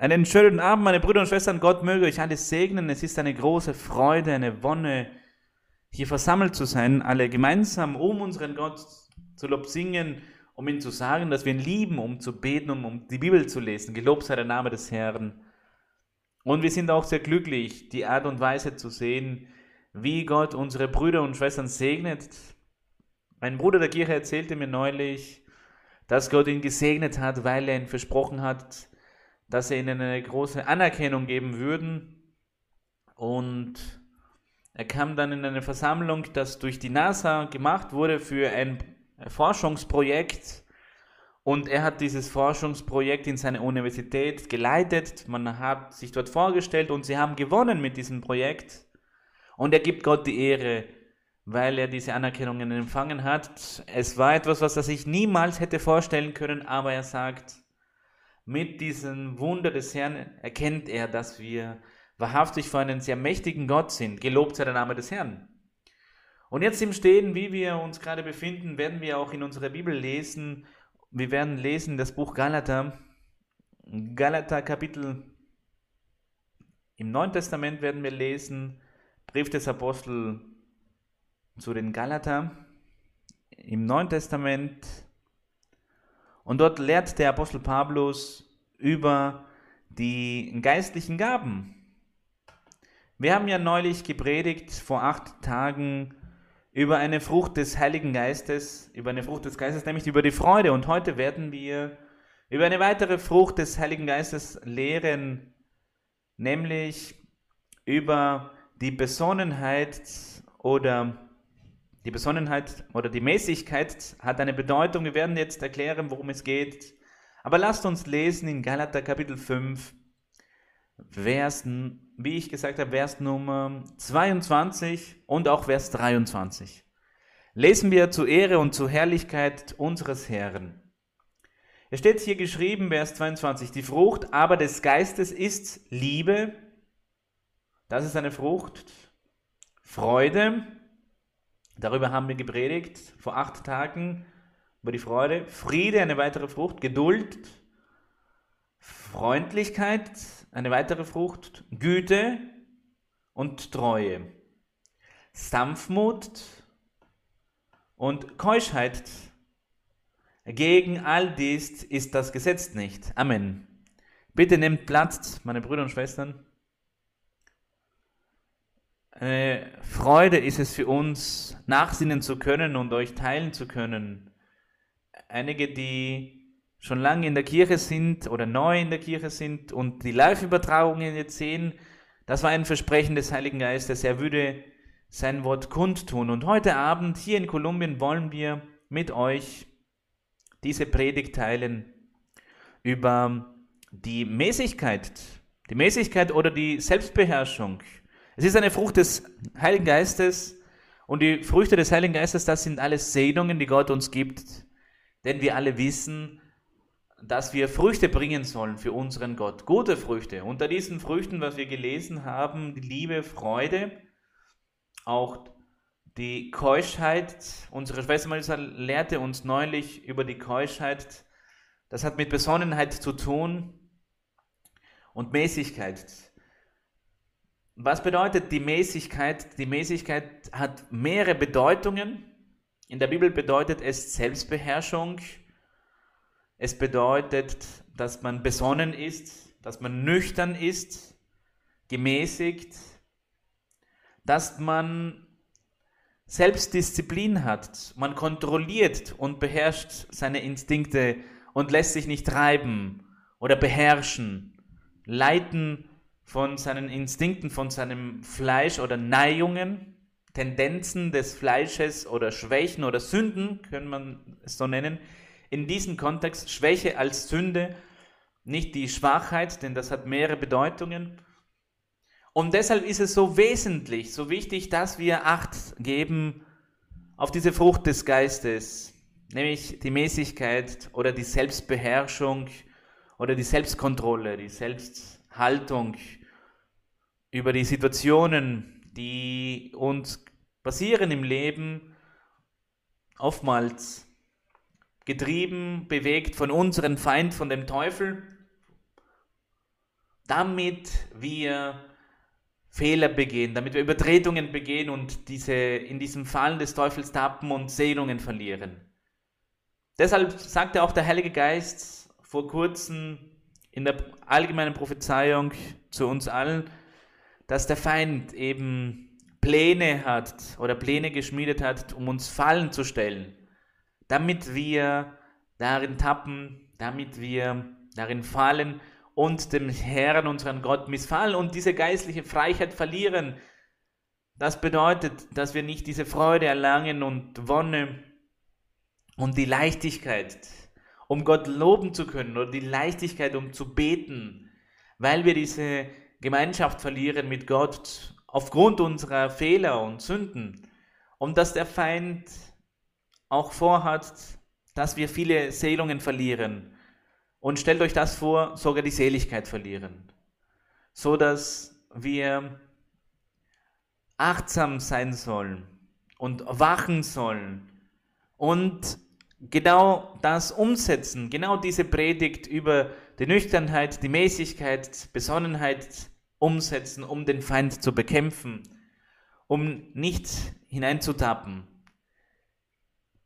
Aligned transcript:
Einen 0.00 0.26
schönen 0.26 0.60
Abend, 0.60 0.84
meine 0.84 1.00
Brüder 1.00 1.22
und 1.22 1.26
Schwestern. 1.26 1.58
Gott 1.58 1.82
möge 1.82 2.06
euch 2.06 2.20
alles 2.20 2.48
segnen. 2.48 2.88
Es 2.88 3.02
ist 3.02 3.18
eine 3.18 3.34
große 3.34 3.74
Freude, 3.74 4.32
eine 4.32 4.62
Wonne, 4.62 5.10
hier 5.90 6.06
versammelt 6.06 6.54
zu 6.54 6.66
sein, 6.66 7.02
alle 7.02 7.28
gemeinsam, 7.28 7.96
um 7.96 8.20
unseren 8.20 8.54
Gott 8.54 8.78
zu 9.34 9.48
Lob 9.48 9.66
singen, 9.66 10.22
um 10.54 10.68
ihn 10.68 10.80
zu 10.80 10.90
sagen, 10.90 11.30
dass 11.30 11.44
wir 11.44 11.52
ihn 11.52 11.58
lieben, 11.58 11.98
um 11.98 12.20
zu 12.20 12.40
beten, 12.40 12.70
um, 12.70 12.84
um 12.84 13.08
die 13.08 13.18
Bibel 13.18 13.48
zu 13.48 13.58
lesen. 13.58 13.92
Gelobt 13.92 14.22
sei 14.22 14.36
der 14.36 14.44
Name 14.44 14.70
des 14.70 14.92
Herrn. 14.92 15.40
Und 16.44 16.62
wir 16.62 16.70
sind 16.70 16.92
auch 16.92 17.02
sehr 17.02 17.18
glücklich, 17.18 17.88
die 17.88 18.06
Art 18.06 18.24
und 18.24 18.38
Weise 18.38 18.76
zu 18.76 18.90
sehen, 18.90 19.48
wie 19.92 20.24
Gott 20.24 20.54
unsere 20.54 20.86
Brüder 20.86 21.22
und 21.22 21.36
Schwestern 21.36 21.66
segnet. 21.66 22.30
Ein 23.40 23.58
Bruder 23.58 23.80
der 23.80 23.90
Kirche 23.90 24.14
erzählte 24.14 24.54
mir 24.54 24.68
neulich, 24.68 25.44
dass 26.06 26.30
Gott 26.30 26.46
ihn 26.46 26.60
gesegnet 26.60 27.18
hat, 27.18 27.42
weil 27.42 27.68
er 27.68 27.80
ihn 27.80 27.88
versprochen 27.88 28.42
hat, 28.42 28.87
dass 29.48 29.68
sie 29.68 29.78
ihnen 29.78 30.00
eine 30.00 30.22
große 30.22 30.66
Anerkennung 30.66 31.26
geben 31.26 31.58
würden. 31.58 32.22
Und 33.14 33.74
er 34.74 34.84
kam 34.84 35.16
dann 35.16 35.32
in 35.32 35.44
eine 35.44 35.62
Versammlung, 35.62 36.24
das 36.32 36.58
durch 36.58 36.78
die 36.78 36.90
NASA 36.90 37.44
gemacht 37.44 37.92
wurde 37.92 38.20
für 38.20 38.50
ein 38.50 38.78
Forschungsprojekt. 39.26 40.64
Und 41.42 41.66
er 41.66 41.82
hat 41.82 42.00
dieses 42.02 42.28
Forschungsprojekt 42.28 43.26
in 43.26 43.38
seiner 43.38 43.62
Universität 43.62 44.50
geleitet. 44.50 45.26
Man 45.28 45.58
hat 45.58 45.94
sich 45.94 46.12
dort 46.12 46.28
vorgestellt 46.28 46.90
und 46.90 47.06
sie 47.06 47.16
haben 47.16 47.36
gewonnen 47.36 47.80
mit 47.80 47.96
diesem 47.96 48.20
Projekt. 48.20 48.86
Und 49.56 49.72
er 49.72 49.80
gibt 49.80 50.04
Gott 50.04 50.26
die 50.26 50.38
Ehre, 50.40 50.84
weil 51.46 51.78
er 51.78 51.88
diese 51.88 52.12
Anerkennungen 52.12 52.70
empfangen 52.70 53.24
hat. 53.24 53.82
Es 53.86 54.18
war 54.18 54.34
etwas, 54.34 54.60
was 54.60 54.76
er 54.76 54.82
sich 54.82 55.06
niemals 55.06 55.58
hätte 55.58 55.78
vorstellen 55.78 56.34
können, 56.34 56.66
aber 56.66 56.92
er 56.92 57.02
sagt, 57.02 57.56
mit 58.48 58.80
diesem 58.80 59.38
Wunder 59.38 59.70
des 59.70 59.94
Herrn 59.94 60.16
erkennt 60.40 60.88
er, 60.88 61.06
dass 61.06 61.38
wir 61.38 61.82
wahrhaftig 62.16 62.70
vor 62.70 62.80
einem 62.80 63.00
sehr 63.00 63.14
mächtigen 63.14 63.68
Gott 63.68 63.92
sind. 63.92 64.22
Gelobt 64.22 64.56
sei 64.56 64.64
der 64.64 64.72
Name 64.72 64.94
des 64.94 65.10
Herrn. 65.10 65.50
Und 66.48 66.62
jetzt 66.62 66.80
im 66.80 66.94
Stehen, 66.94 67.34
wie 67.34 67.52
wir 67.52 67.76
uns 67.76 68.00
gerade 68.00 68.22
befinden, 68.22 68.78
werden 68.78 69.02
wir 69.02 69.18
auch 69.18 69.34
in 69.34 69.42
unserer 69.42 69.68
Bibel 69.68 69.94
lesen. 69.94 70.66
Wir 71.10 71.30
werden 71.30 71.58
lesen 71.58 71.98
das 71.98 72.12
Buch 72.12 72.32
Galater. 72.32 72.98
Galater 74.14 74.62
Kapitel 74.62 75.22
im 76.96 77.10
Neuen 77.10 77.32
Testament 77.32 77.82
werden 77.82 78.02
wir 78.02 78.10
lesen, 78.10 78.80
Brief 79.26 79.50
des 79.50 79.68
Apostel 79.68 80.40
zu 81.58 81.74
den 81.74 81.92
Galater. 81.92 82.66
Im 83.50 83.84
Neuen 83.84 84.08
Testament 84.08 84.86
und 86.48 86.62
dort 86.62 86.78
lehrt 86.78 87.18
der 87.18 87.28
Apostel 87.28 87.60
Paulus 87.60 88.42
über 88.78 89.44
die 89.90 90.58
geistlichen 90.62 91.18
Gaben. 91.18 91.74
Wir 93.18 93.34
haben 93.34 93.48
ja 93.48 93.58
neulich 93.58 94.02
gepredigt 94.02 94.72
vor 94.72 95.02
acht 95.02 95.42
Tagen 95.42 96.14
über 96.72 96.96
eine 96.96 97.20
Frucht 97.20 97.58
des 97.58 97.78
Heiligen 97.78 98.14
Geistes, 98.14 98.90
über 98.94 99.10
eine 99.10 99.22
Frucht 99.22 99.44
des 99.44 99.58
Geistes, 99.58 99.84
nämlich 99.84 100.06
über 100.06 100.22
die 100.22 100.30
Freude. 100.30 100.72
Und 100.72 100.86
heute 100.86 101.18
werden 101.18 101.52
wir 101.52 101.98
über 102.48 102.64
eine 102.64 102.80
weitere 102.80 103.18
Frucht 103.18 103.58
des 103.58 103.78
Heiligen 103.78 104.06
Geistes 104.06 104.58
lehren, 104.64 105.52
nämlich 106.38 107.14
über 107.84 108.52
die 108.80 108.90
Besonnenheit 108.90 110.00
oder 110.56 111.27
die 112.08 112.12
Besonnenheit 112.12 112.86
oder 112.94 113.10
die 113.10 113.20
Mäßigkeit 113.20 114.16
hat 114.20 114.40
eine 114.40 114.54
Bedeutung. 114.54 115.04
Wir 115.04 115.12
werden 115.12 115.36
jetzt 115.36 115.60
erklären, 115.60 116.10
worum 116.10 116.30
es 116.30 116.42
geht. 116.42 116.94
Aber 117.42 117.58
lasst 117.58 117.84
uns 117.84 118.06
lesen 118.06 118.48
in 118.48 118.62
Galater 118.62 119.02
Kapitel 119.02 119.36
5, 119.36 119.94
Vers, 121.10 121.64
wie 121.66 122.38
ich 122.38 122.48
gesagt 122.48 122.78
habe, 122.78 122.92
Vers 122.92 123.20
Nummer 123.20 123.84
22 123.98 125.16
und 125.26 125.48
auch 125.48 125.64
Vers 125.64 125.90
23. 125.90 126.82
Lesen 127.52 127.90
wir 127.90 128.10
zur 128.10 128.26
Ehre 128.26 128.58
und 128.58 128.74
zur 128.74 128.88
Herrlichkeit 128.88 129.74
unseres 129.76 130.30
Herrn. 130.30 130.80
Es 131.90 131.98
steht 131.98 132.20
hier 132.20 132.36
geschrieben, 132.36 132.88
Vers 132.88 133.16
22, 133.16 133.70
die 133.70 133.82
Frucht 133.82 134.32
aber 134.32 134.56
des 134.56 134.80
Geistes 134.80 135.30
ist 135.30 135.82
Liebe, 135.90 136.54
das 137.88 138.06
ist 138.06 138.16
eine 138.16 138.30
Frucht, 138.30 138.86
Freude, 139.82 140.77
Darüber 141.78 142.10
haben 142.10 142.26
wir 142.26 142.34
gepredigt 142.34 142.98
vor 143.18 143.36
acht 143.36 143.64
Tagen 143.64 144.26
über 144.82 144.90
die 144.90 144.98
Freude. 144.98 145.46
Friede, 145.46 146.02
eine 146.02 146.16
weitere 146.16 146.48
Frucht. 146.48 146.80
Geduld, 146.80 147.38
Freundlichkeit, 148.78 150.10
eine 150.50 150.70
weitere 150.70 151.04
Frucht. 151.04 151.64
Güte 151.70 152.38
und 153.32 153.70
Treue. 153.72 154.26
Sanftmut 155.32 156.42
und 157.94 158.38
Keuschheit. 158.38 159.08
Gegen 160.44 160.98
all 160.98 161.32
dies 161.36 161.84
ist 161.84 162.12
das 162.14 162.32
Gesetz 162.32 162.74
nicht. 162.74 163.16
Amen. 163.16 163.68
Bitte 164.34 164.58
nehmt 164.58 164.86
Platz, 164.86 165.44
meine 165.44 165.60
Brüder 165.60 165.82
und 165.82 165.90
Schwestern. 165.90 166.44
Eine 169.20 169.72
Freude 169.82 170.38
ist 170.38 170.60
es 170.60 170.72
für 170.72 170.86
uns, 170.86 171.56
nachsinnen 171.66 172.22
zu 172.22 172.38
können 172.38 172.76
und 172.76 172.92
euch 172.92 173.14
teilen 173.14 173.52
zu 173.52 173.66
können. 173.66 174.30
Einige, 175.28 175.66
die 175.66 176.54
schon 176.78 177.00
lange 177.00 177.26
in 177.26 177.34
der 177.34 177.42
Kirche 177.42 177.78
sind 177.78 178.30
oder 178.30 178.46
neu 178.46 178.80
in 178.80 178.90
der 178.90 179.00
Kirche 179.00 179.30
sind 179.30 179.72
und 179.72 180.04
die 180.04 180.12
Live-Übertragungen 180.12 181.16
jetzt 181.16 181.36
sehen, 181.36 181.72
das 182.26 182.44
war 182.44 182.50
ein 182.50 182.64
Versprechen 182.64 183.16
des 183.16 183.32
Heiligen 183.32 183.58
Geistes. 183.58 184.04
Er 184.04 184.20
würde 184.20 184.62
sein 185.08 185.42
Wort 185.42 185.68
kundtun. 185.68 186.30
Und 186.30 186.46
heute 186.46 186.76
Abend 186.76 187.16
hier 187.16 187.38
in 187.38 187.48
Kolumbien 187.48 187.98
wollen 187.98 188.30
wir 188.30 188.62
mit 188.88 189.10
euch 189.10 189.66
diese 190.62 190.86
Predigt 190.86 191.34
teilen 191.34 191.92
über 192.84 193.52
die 193.90 194.24
Mäßigkeit, 194.24 195.10
die 195.70 195.74
Mäßigkeit 195.74 196.30
oder 196.30 196.52
die 196.52 196.78
Selbstbeherrschung 196.78 197.82
es 198.38 198.44
ist 198.44 198.54
eine 198.54 198.70
Frucht 198.70 198.98
des 198.98 199.24
Heiligen 199.60 199.84
Geistes 199.84 200.60
und 201.08 201.22
die 201.22 201.42
Früchte 201.42 201.74
des 201.74 201.90
Heiligen 201.90 202.14
Geistes, 202.14 202.44
das 202.44 202.62
sind 202.62 202.78
alles 202.78 203.12
Segnungen, 203.12 203.58
die 203.58 203.66
Gott 203.66 203.90
uns 203.90 204.12
gibt, 204.12 204.64
denn 205.24 205.40
wir 205.40 205.56
alle 205.56 205.76
wissen, 205.76 206.40
dass 207.20 207.52
wir 207.52 207.68
Früchte 207.68 208.08
bringen 208.08 208.44
sollen 208.44 208.78
für 208.78 208.92
unseren 208.92 209.34
Gott, 209.34 209.66
gute 209.66 209.96
Früchte. 209.96 210.44
Unter 210.44 210.68
diesen 210.68 211.00
Früchten, 211.00 211.40
was 211.40 211.56
wir 211.56 211.66
gelesen 211.66 212.24
haben, 212.24 212.76
die 212.76 212.80
Liebe, 212.80 213.24
Freude, 213.24 213.90
auch 215.04 215.48
die 216.16 216.52
Keuschheit. 216.52 217.44
Unsere 217.72 218.04
Schwester 218.04 218.28
Marisa 218.28 218.54
lehrte 218.54 219.18
uns 219.18 219.42
neulich 219.42 220.04
über 220.04 220.22
die 220.22 220.38
Keuschheit. 220.38 221.24
Das 221.88 222.04
hat 222.04 222.18
mit 222.18 222.28
Besonnenheit 222.28 222.92
zu 222.92 223.12
tun 223.14 223.74
und 225.12 225.32
Mäßigkeit. 225.32 226.27
Was 227.80 228.02
bedeutet 228.02 228.50
die 228.50 228.58
Mäßigkeit? 228.58 229.56
Die 229.56 229.64
Mäßigkeit 229.64 230.50
hat 230.50 230.90
mehrere 230.90 231.36
Bedeutungen. 231.36 232.24
In 232.88 232.98
der 232.98 233.06
Bibel 233.06 233.30
bedeutet 233.30 233.80
es 233.80 234.14
Selbstbeherrschung. 234.14 235.20
Es 236.56 236.76
bedeutet, 236.76 237.56
dass 237.96 238.20
man 238.22 238.42
besonnen 238.42 238.92
ist, 238.92 239.54
dass 239.62 239.80
man 239.80 240.02
nüchtern 240.02 240.56
ist, 240.56 241.16
gemäßigt, 241.86 242.74
dass 244.24 244.58
man 244.58 245.28
Selbstdisziplin 246.26 247.44
hat. 247.44 247.94
Man 247.94 248.16
kontrolliert 248.16 249.14
und 249.18 249.38
beherrscht 249.38 250.08
seine 250.10 250.42
Instinkte 250.42 251.18
und 251.52 251.70
lässt 251.70 251.92
sich 251.92 252.08
nicht 252.08 252.26
treiben 252.26 253.06
oder 253.38 253.54
beherrschen, 253.54 254.60
leiten 255.04 255.88
von 256.28 256.58
seinen 256.58 256.90
Instinkten, 256.90 257.48
von 257.48 257.70
seinem 257.70 258.22
Fleisch 258.22 258.80
oder 258.80 258.98
Neigungen, 258.98 259.96
Tendenzen 260.34 261.10
des 261.10 261.32
Fleisches 261.32 262.06
oder 262.06 262.32
Schwächen 262.32 262.84
oder 262.84 263.00
Sünden, 263.00 263.62
können 263.62 263.88
man 263.88 264.36
es 264.44 264.58
so 264.58 264.66
nennen. 264.66 264.98
In 265.48 265.66
diesem 265.66 265.96
Kontext 265.96 266.50
Schwäche 266.50 266.98
als 266.98 267.28
Sünde, 267.28 267.74
nicht 268.44 268.74
die 268.74 268.90
Schwachheit, 268.90 269.62
denn 269.62 269.74
das 269.74 269.90
hat 269.90 270.06
mehrere 270.06 270.36
Bedeutungen. 270.36 271.18
Und 272.34 272.52
deshalb 272.52 272.84
ist 272.84 273.00
es 273.00 273.14
so 273.14 273.38
wesentlich, 273.38 274.12
so 274.12 274.28
wichtig, 274.28 274.68
dass 274.68 274.98
wir 274.98 275.24
Acht 275.24 275.56
geben 275.78 276.44
auf 277.16 277.30
diese 277.30 277.54
Frucht 277.54 277.86
des 277.86 278.04
Geistes, 278.04 278.92
nämlich 279.32 279.78
die 279.80 279.90
Mäßigkeit 279.90 280.90
oder 280.92 281.12
die 281.12 281.24
Selbstbeherrschung 281.24 282.48
oder 283.16 283.34
die 283.34 283.42
Selbstkontrolle, 283.42 284.36
die 284.36 284.50
Selbsthaltung, 284.50 285.96
über 287.38 287.52
die 287.52 287.64
Situationen, 287.64 288.82
die 288.92 289.72
uns 289.76 290.24
passieren 290.62 291.10
im 291.10 291.22
Leben, 291.22 291.96
oftmals 293.18 294.06
getrieben, 295.04 295.86
bewegt 295.88 296.36
von 296.36 296.50
unserem 296.50 296.98
Feind, 296.98 297.32
von 297.32 297.48
dem 297.48 297.66
Teufel. 297.66 298.22
damit 300.28 300.90
wir 301.14 301.74
Fehler 302.68 303.08
begehen, 303.08 303.54
damit 303.54 303.74
wir 303.74 303.80
Übertretungen 303.80 304.52
begehen 304.52 304.90
und 304.90 305.28
diese, 305.28 305.54
in 305.54 305.98
diesem 305.98 306.26
Fall 306.26 306.58
des 306.58 306.74
Teufels 306.74 307.10
tappen 307.10 307.50
und 307.50 307.70
Segnungen 307.70 308.20
verlieren. 308.20 308.76
Deshalb 309.98 310.38
sagte 310.38 310.82
auch 310.82 310.92
der 310.92 311.06
Heilige 311.06 311.30
Geist 311.30 312.14
vor 312.22 312.46
kurzem 312.46 313.18
in 313.72 313.84
der 313.84 313.96
allgemeinen 314.26 314.74
Prophezeiung 314.74 315.52
zu 315.90 316.06
uns 316.06 316.28
allen, 316.28 316.70
dass 317.48 317.66
der 317.66 317.76
Feind 317.76 318.32
eben 318.34 319.18
Pläne 319.40 320.04
hat 320.04 320.34
oder 320.58 320.74
Pläne 320.74 321.10
geschmiedet 321.10 321.60
hat, 321.62 321.92
um 321.94 322.06
uns 322.06 322.28
Fallen 322.28 322.70
zu 322.70 322.84
stellen, 322.84 323.34
damit 324.06 324.54
wir 324.54 325.18
darin 325.56 325.98
tappen, 325.98 326.70
damit 326.78 327.20
wir 327.20 327.64
darin 327.96 328.22
fallen 328.22 328.80
und 329.14 329.52
dem 329.52 329.68
Herrn, 329.68 330.26
unseren 330.26 330.62
Gott, 330.62 330.88
missfallen 330.88 331.34
und 331.34 331.54
diese 331.54 331.74
geistliche 331.74 332.22
Freiheit 332.22 332.72
verlieren. 332.72 333.36
Das 334.36 334.60
bedeutet, 334.60 335.12
dass 335.36 335.54
wir 335.54 335.62
nicht 335.62 335.86
diese 335.86 336.06
Freude 336.06 336.46
erlangen 336.46 337.02
und 337.02 337.48
Wonne 337.48 338.04
und 339.16 339.36
die 339.36 339.46
Leichtigkeit, 339.46 340.38
um 341.08 341.24
Gott 341.24 341.48
loben 341.48 341.94
zu 341.94 342.06
können 342.06 342.36
oder 342.36 342.50
die 342.50 342.60
Leichtigkeit, 342.60 343.34
um 343.34 343.52
zu 343.52 343.74
beten, 343.74 344.50
weil 344.98 345.24
wir 345.24 345.34
diese 345.34 345.86
Gemeinschaft 346.20 346.80
verlieren 346.80 347.28
mit 347.28 347.46
Gott 347.46 348.14
aufgrund 348.26 348.80
unserer 348.80 349.30
Fehler 349.30 349.80
und 349.82 350.02
Sünden 350.02 350.68
und 351.18 351.38
dass 351.38 351.52
der 351.52 351.66
Feind 351.66 352.24
auch 353.28 353.52
vorhat, 353.52 354.12
dass 354.74 354.96
wir 354.96 355.08
viele 355.08 355.52
Seelungen 355.52 356.00
verlieren. 356.00 356.74
Und 357.40 357.58
stellt 357.58 357.80
euch 357.80 357.92
das 357.92 358.16
vor, 358.16 358.56
sogar 358.56 358.82
die 358.82 358.90
Seligkeit 358.90 359.46
verlieren. 359.46 360.12
So 360.92 361.16
dass 361.16 361.80
wir 361.94 362.60
achtsam 364.16 364.80
sein 364.80 365.12
sollen 365.12 365.66
und 366.18 366.42
wachen 366.46 367.04
sollen 367.04 367.70
und 368.36 368.98
genau 369.40 370.18
das 370.22 370.50
umsetzen, 370.50 371.30
genau 371.30 371.56
diese 371.56 371.84
Predigt 371.84 372.48
über 372.48 372.90
die 373.18 373.26
Nüchternheit, 373.26 374.02
die 374.02 374.08
Mäßigkeit, 374.08 375.10
Besonnenheit 375.12 376.10
umsetzen, 376.38 377.02
um 377.02 377.26
den 377.26 377.42
Feind 377.42 377.82
zu 377.82 377.92
bekämpfen, 377.92 378.62
um 379.46 379.90
nicht 379.92 380.28
hineinzutappen. 380.68 381.66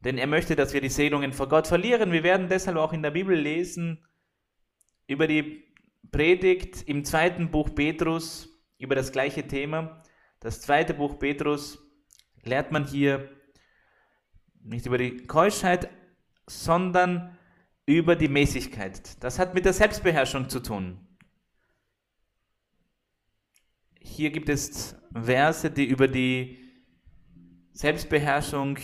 Denn 0.01 0.19
er 0.19 0.27
möchte, 0.27 0.57
dass 0.57 0.73
wir 0.73 0.81
die 0.81 0.89
Segnungen 0.89 1.33
vor 1.33 1.49
Gott 1.49 1.67
verlieren. 1.67 2.11
Wir 2.11 2.23
werden 2.23 2.49
deshalb 2.49 2.77
auch 2.77 2.93
in 2.93 3.03
der 3.03 3.11
Bibel 3.11 3.37
lesen 3.39 4.05
über 5.07 5.27
die 5.27 5.65
Predigt 6.11 6.83
im 6.89 7.05
zweiten 7.05 7.51
Buch 7.51 7.75
Petrus 7.75 8.49
über 8.79 8.95
das 8.95 9.13
gleiche 9.13 9.47
Thema. 9.47 10.03
Das 10.41 10.61
zweite 10.61 10.95
Buch 10.95 11.19
Petrus 11.19 11.79
lehrt 12.43 12.73
man 12.73 12.87
hier 12.87 13.29
nicht 14.65 14.87
über 14.87 14.99
die 14.99 15.19
Keuschheit, 15.27 15.89
sondern 16.49 17.39
über 17.87 18.17
die 18.17 18.29
Mäßigkeit. 18.29 19.23
Das 19.23 19.39
hat 19.39 19.55
mit 19.55 19.65
der 19.65 19.73
Selbstbeherrschung 19.73 20.49
zu 20.49 20.61
tun. 20.61 20.99
Hier 23.99 24.31
gibt 24.31 24.49
es 24.49 24.97
Verse, 25.13 25.71
die 25.71 25.85
über 25.85 26.09
die 26.09 26.59
Selbstbeherrschung 27.73 28.79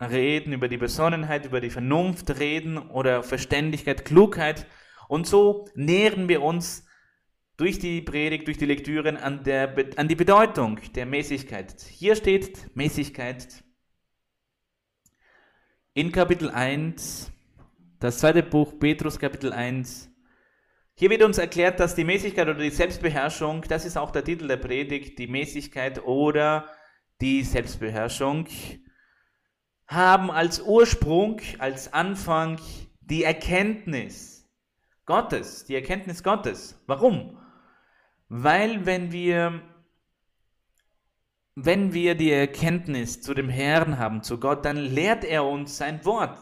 reden, 0.00 0.52
über 0.52 0.68
die 0.68 0.76
Besonnenheit, 0.76 1.46
über 1.46 1.60
die 1.60 1.70
Vernunft 1.70 2.38
reden 2.38 2.78
oder 2.78 3.22
Verständigkeit, 3.22 4.04
Klugheit. 4.04 4.66
Und 5.08 5.26
so 5.26 5.66
nähern 5.74 6.28
wir 6.28 6.42
uns 6.42 6.86
durch 7.56 7.78
die 7.78 8.02
Predigt, 8.02 8.46
durch 8.46 8.58
die 8.58 8.66
Lektüren 8.66 9.16
an, 9.16 9.42
der, 9.44 9.74
an 9.96 10.08
die 10.08 10.14
Bedeutung 10.14 10.78
der 10.94 11.06
Mäßigkeit. 11.06 11.80
Hier 11.80 12.14
steht 12.14 12.76
Mäßigkeit 12.76 13.64
in 15.94 16.12
Kapitel 16.12 16.50
1, 16.50 17.32
das 17.98 18.18
zweite 18.18 18.42
Buch 18.42 18.78
Petrus 18.78 19.18
Kapitel 19.18 19.52
1. 19.52 20.10
Hier 20.94 21.10
wird 21.10 21.22
uns 21.22 21.38
erklärt, 21.38 21.80
dass 21.80 21.94
die 21.94 22.04
Mäßigkeit 22.04 22.48
oder 22.48 22.58
die 22.58 22.70
Selbstbeherrschung, 22.70 23.62
das 23.68 23.84
ist 23.84 23.96
auch 23.96 24.10
der 24.10 24.24
Titel 24.24 24.48
der 24.48 24.56
Predigt, 24.58 25.18
die 25.18 25.26
Mäßigkeit 25.26 26.04
oder 26.04 26.68
die 27.20 27.42
Selbstbeherrschung, 27.42 28.46
haben 29.86 30.30
als 30.30 30.60
Ursprung, 30.60 31.40
als 31.58 31.92
Anfang 31.92 32.60
die 33.00 33.24
Erkenntnis 33.24 34.46
Gottes, 35.06 35.64
die 35.64 35.74
Erkenntnis 35.74 36.22
Gottes. 36.22 36.82
Warum? 36.86 37.38
Weil 38.28 38.84
wenn 38.84 39.12
wir 39.12 39.62
wenn 41.58 41.94
wir 41.94 42.14
die 42.14 42.30
Erkenntnis 42.30 43.22
zu 43.22 43.32
dem 43.32 43.48
Herrn 43.48 43.98
haben, 43.98 44.22
zu 44.22 44.38
Gott, 44.38 44.66
dann 44.66 44.76
lehrt 44.76 45.24
er 45.24 45.46
uns 45.46 45.78
sein 45.78 46.04
Wort. 46.04 46.38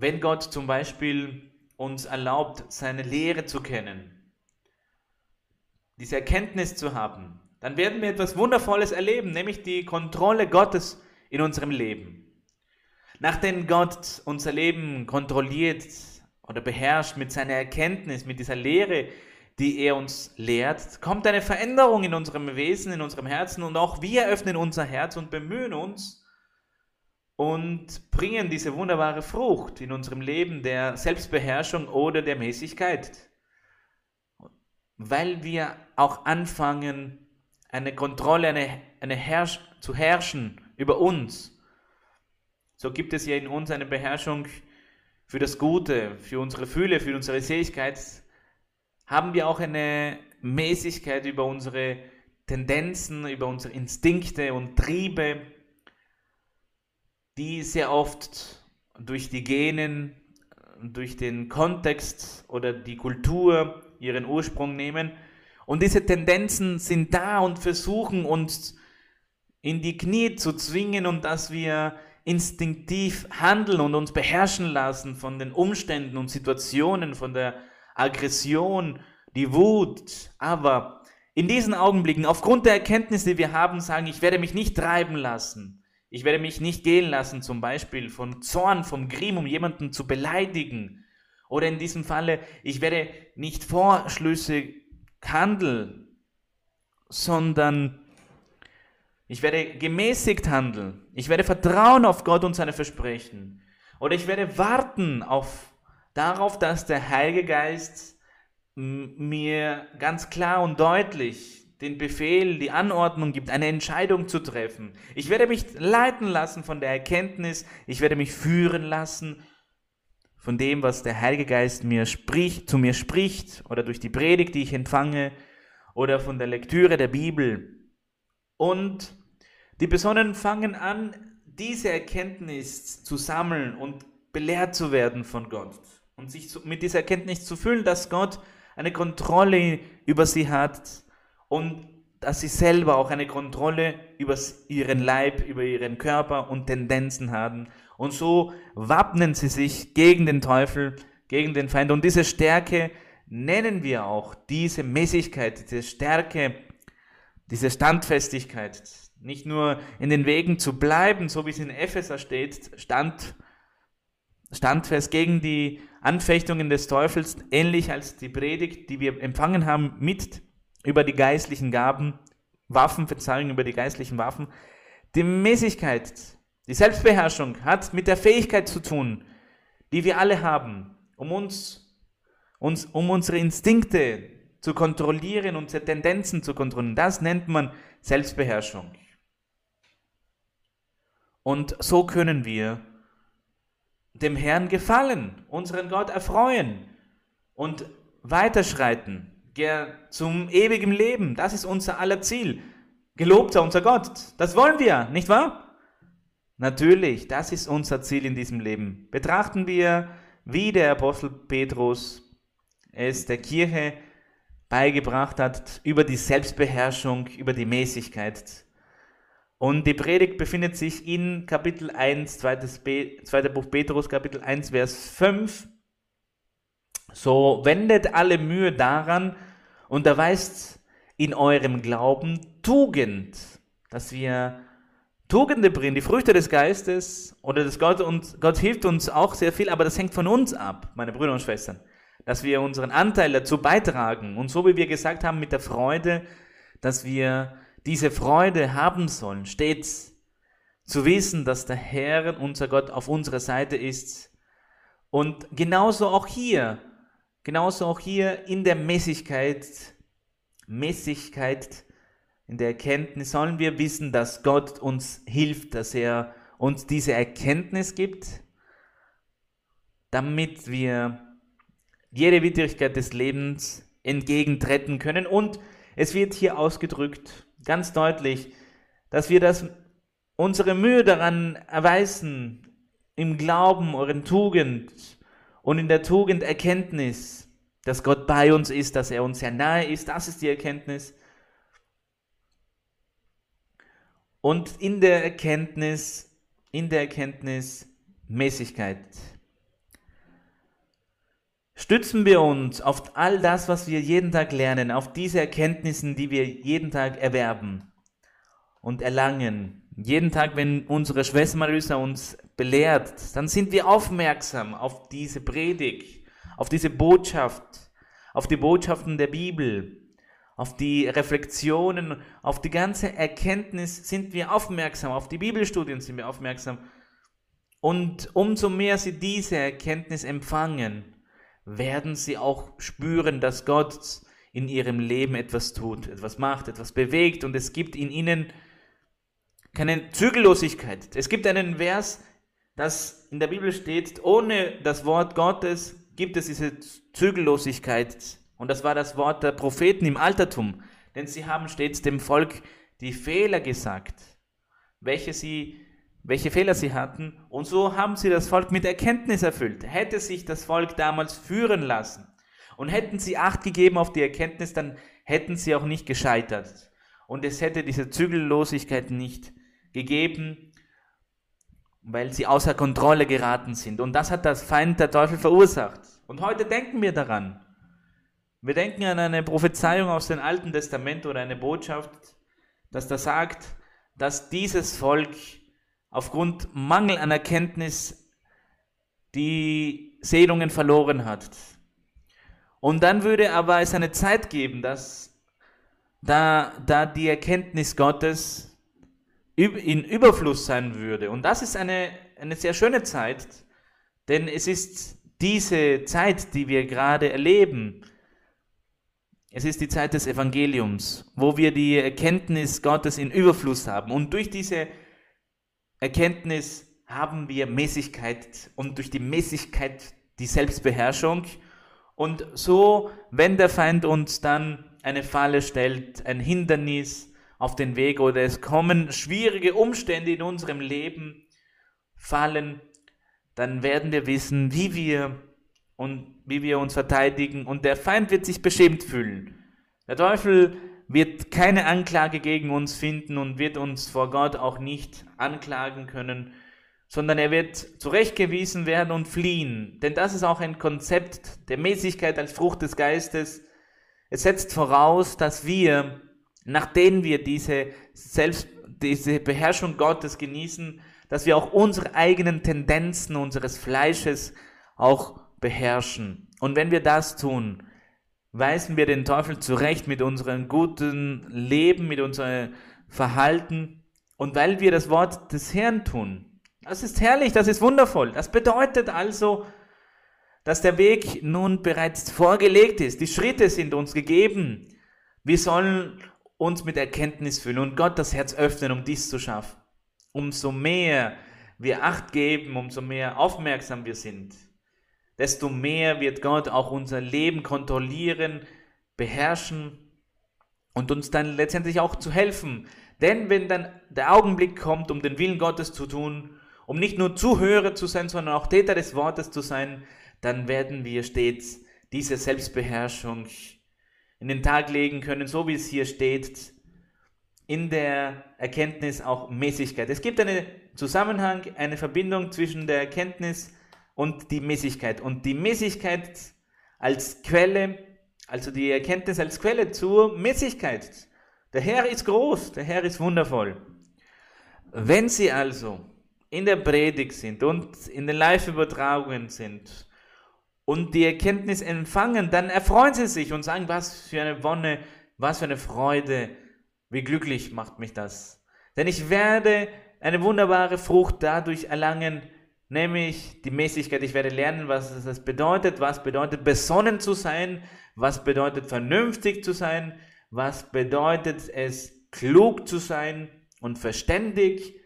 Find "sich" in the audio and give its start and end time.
136.30-136.64, 149.48-149.94, 220.76-221.06, 360.20-360.44, 438.46-438.62, 543.26-543.52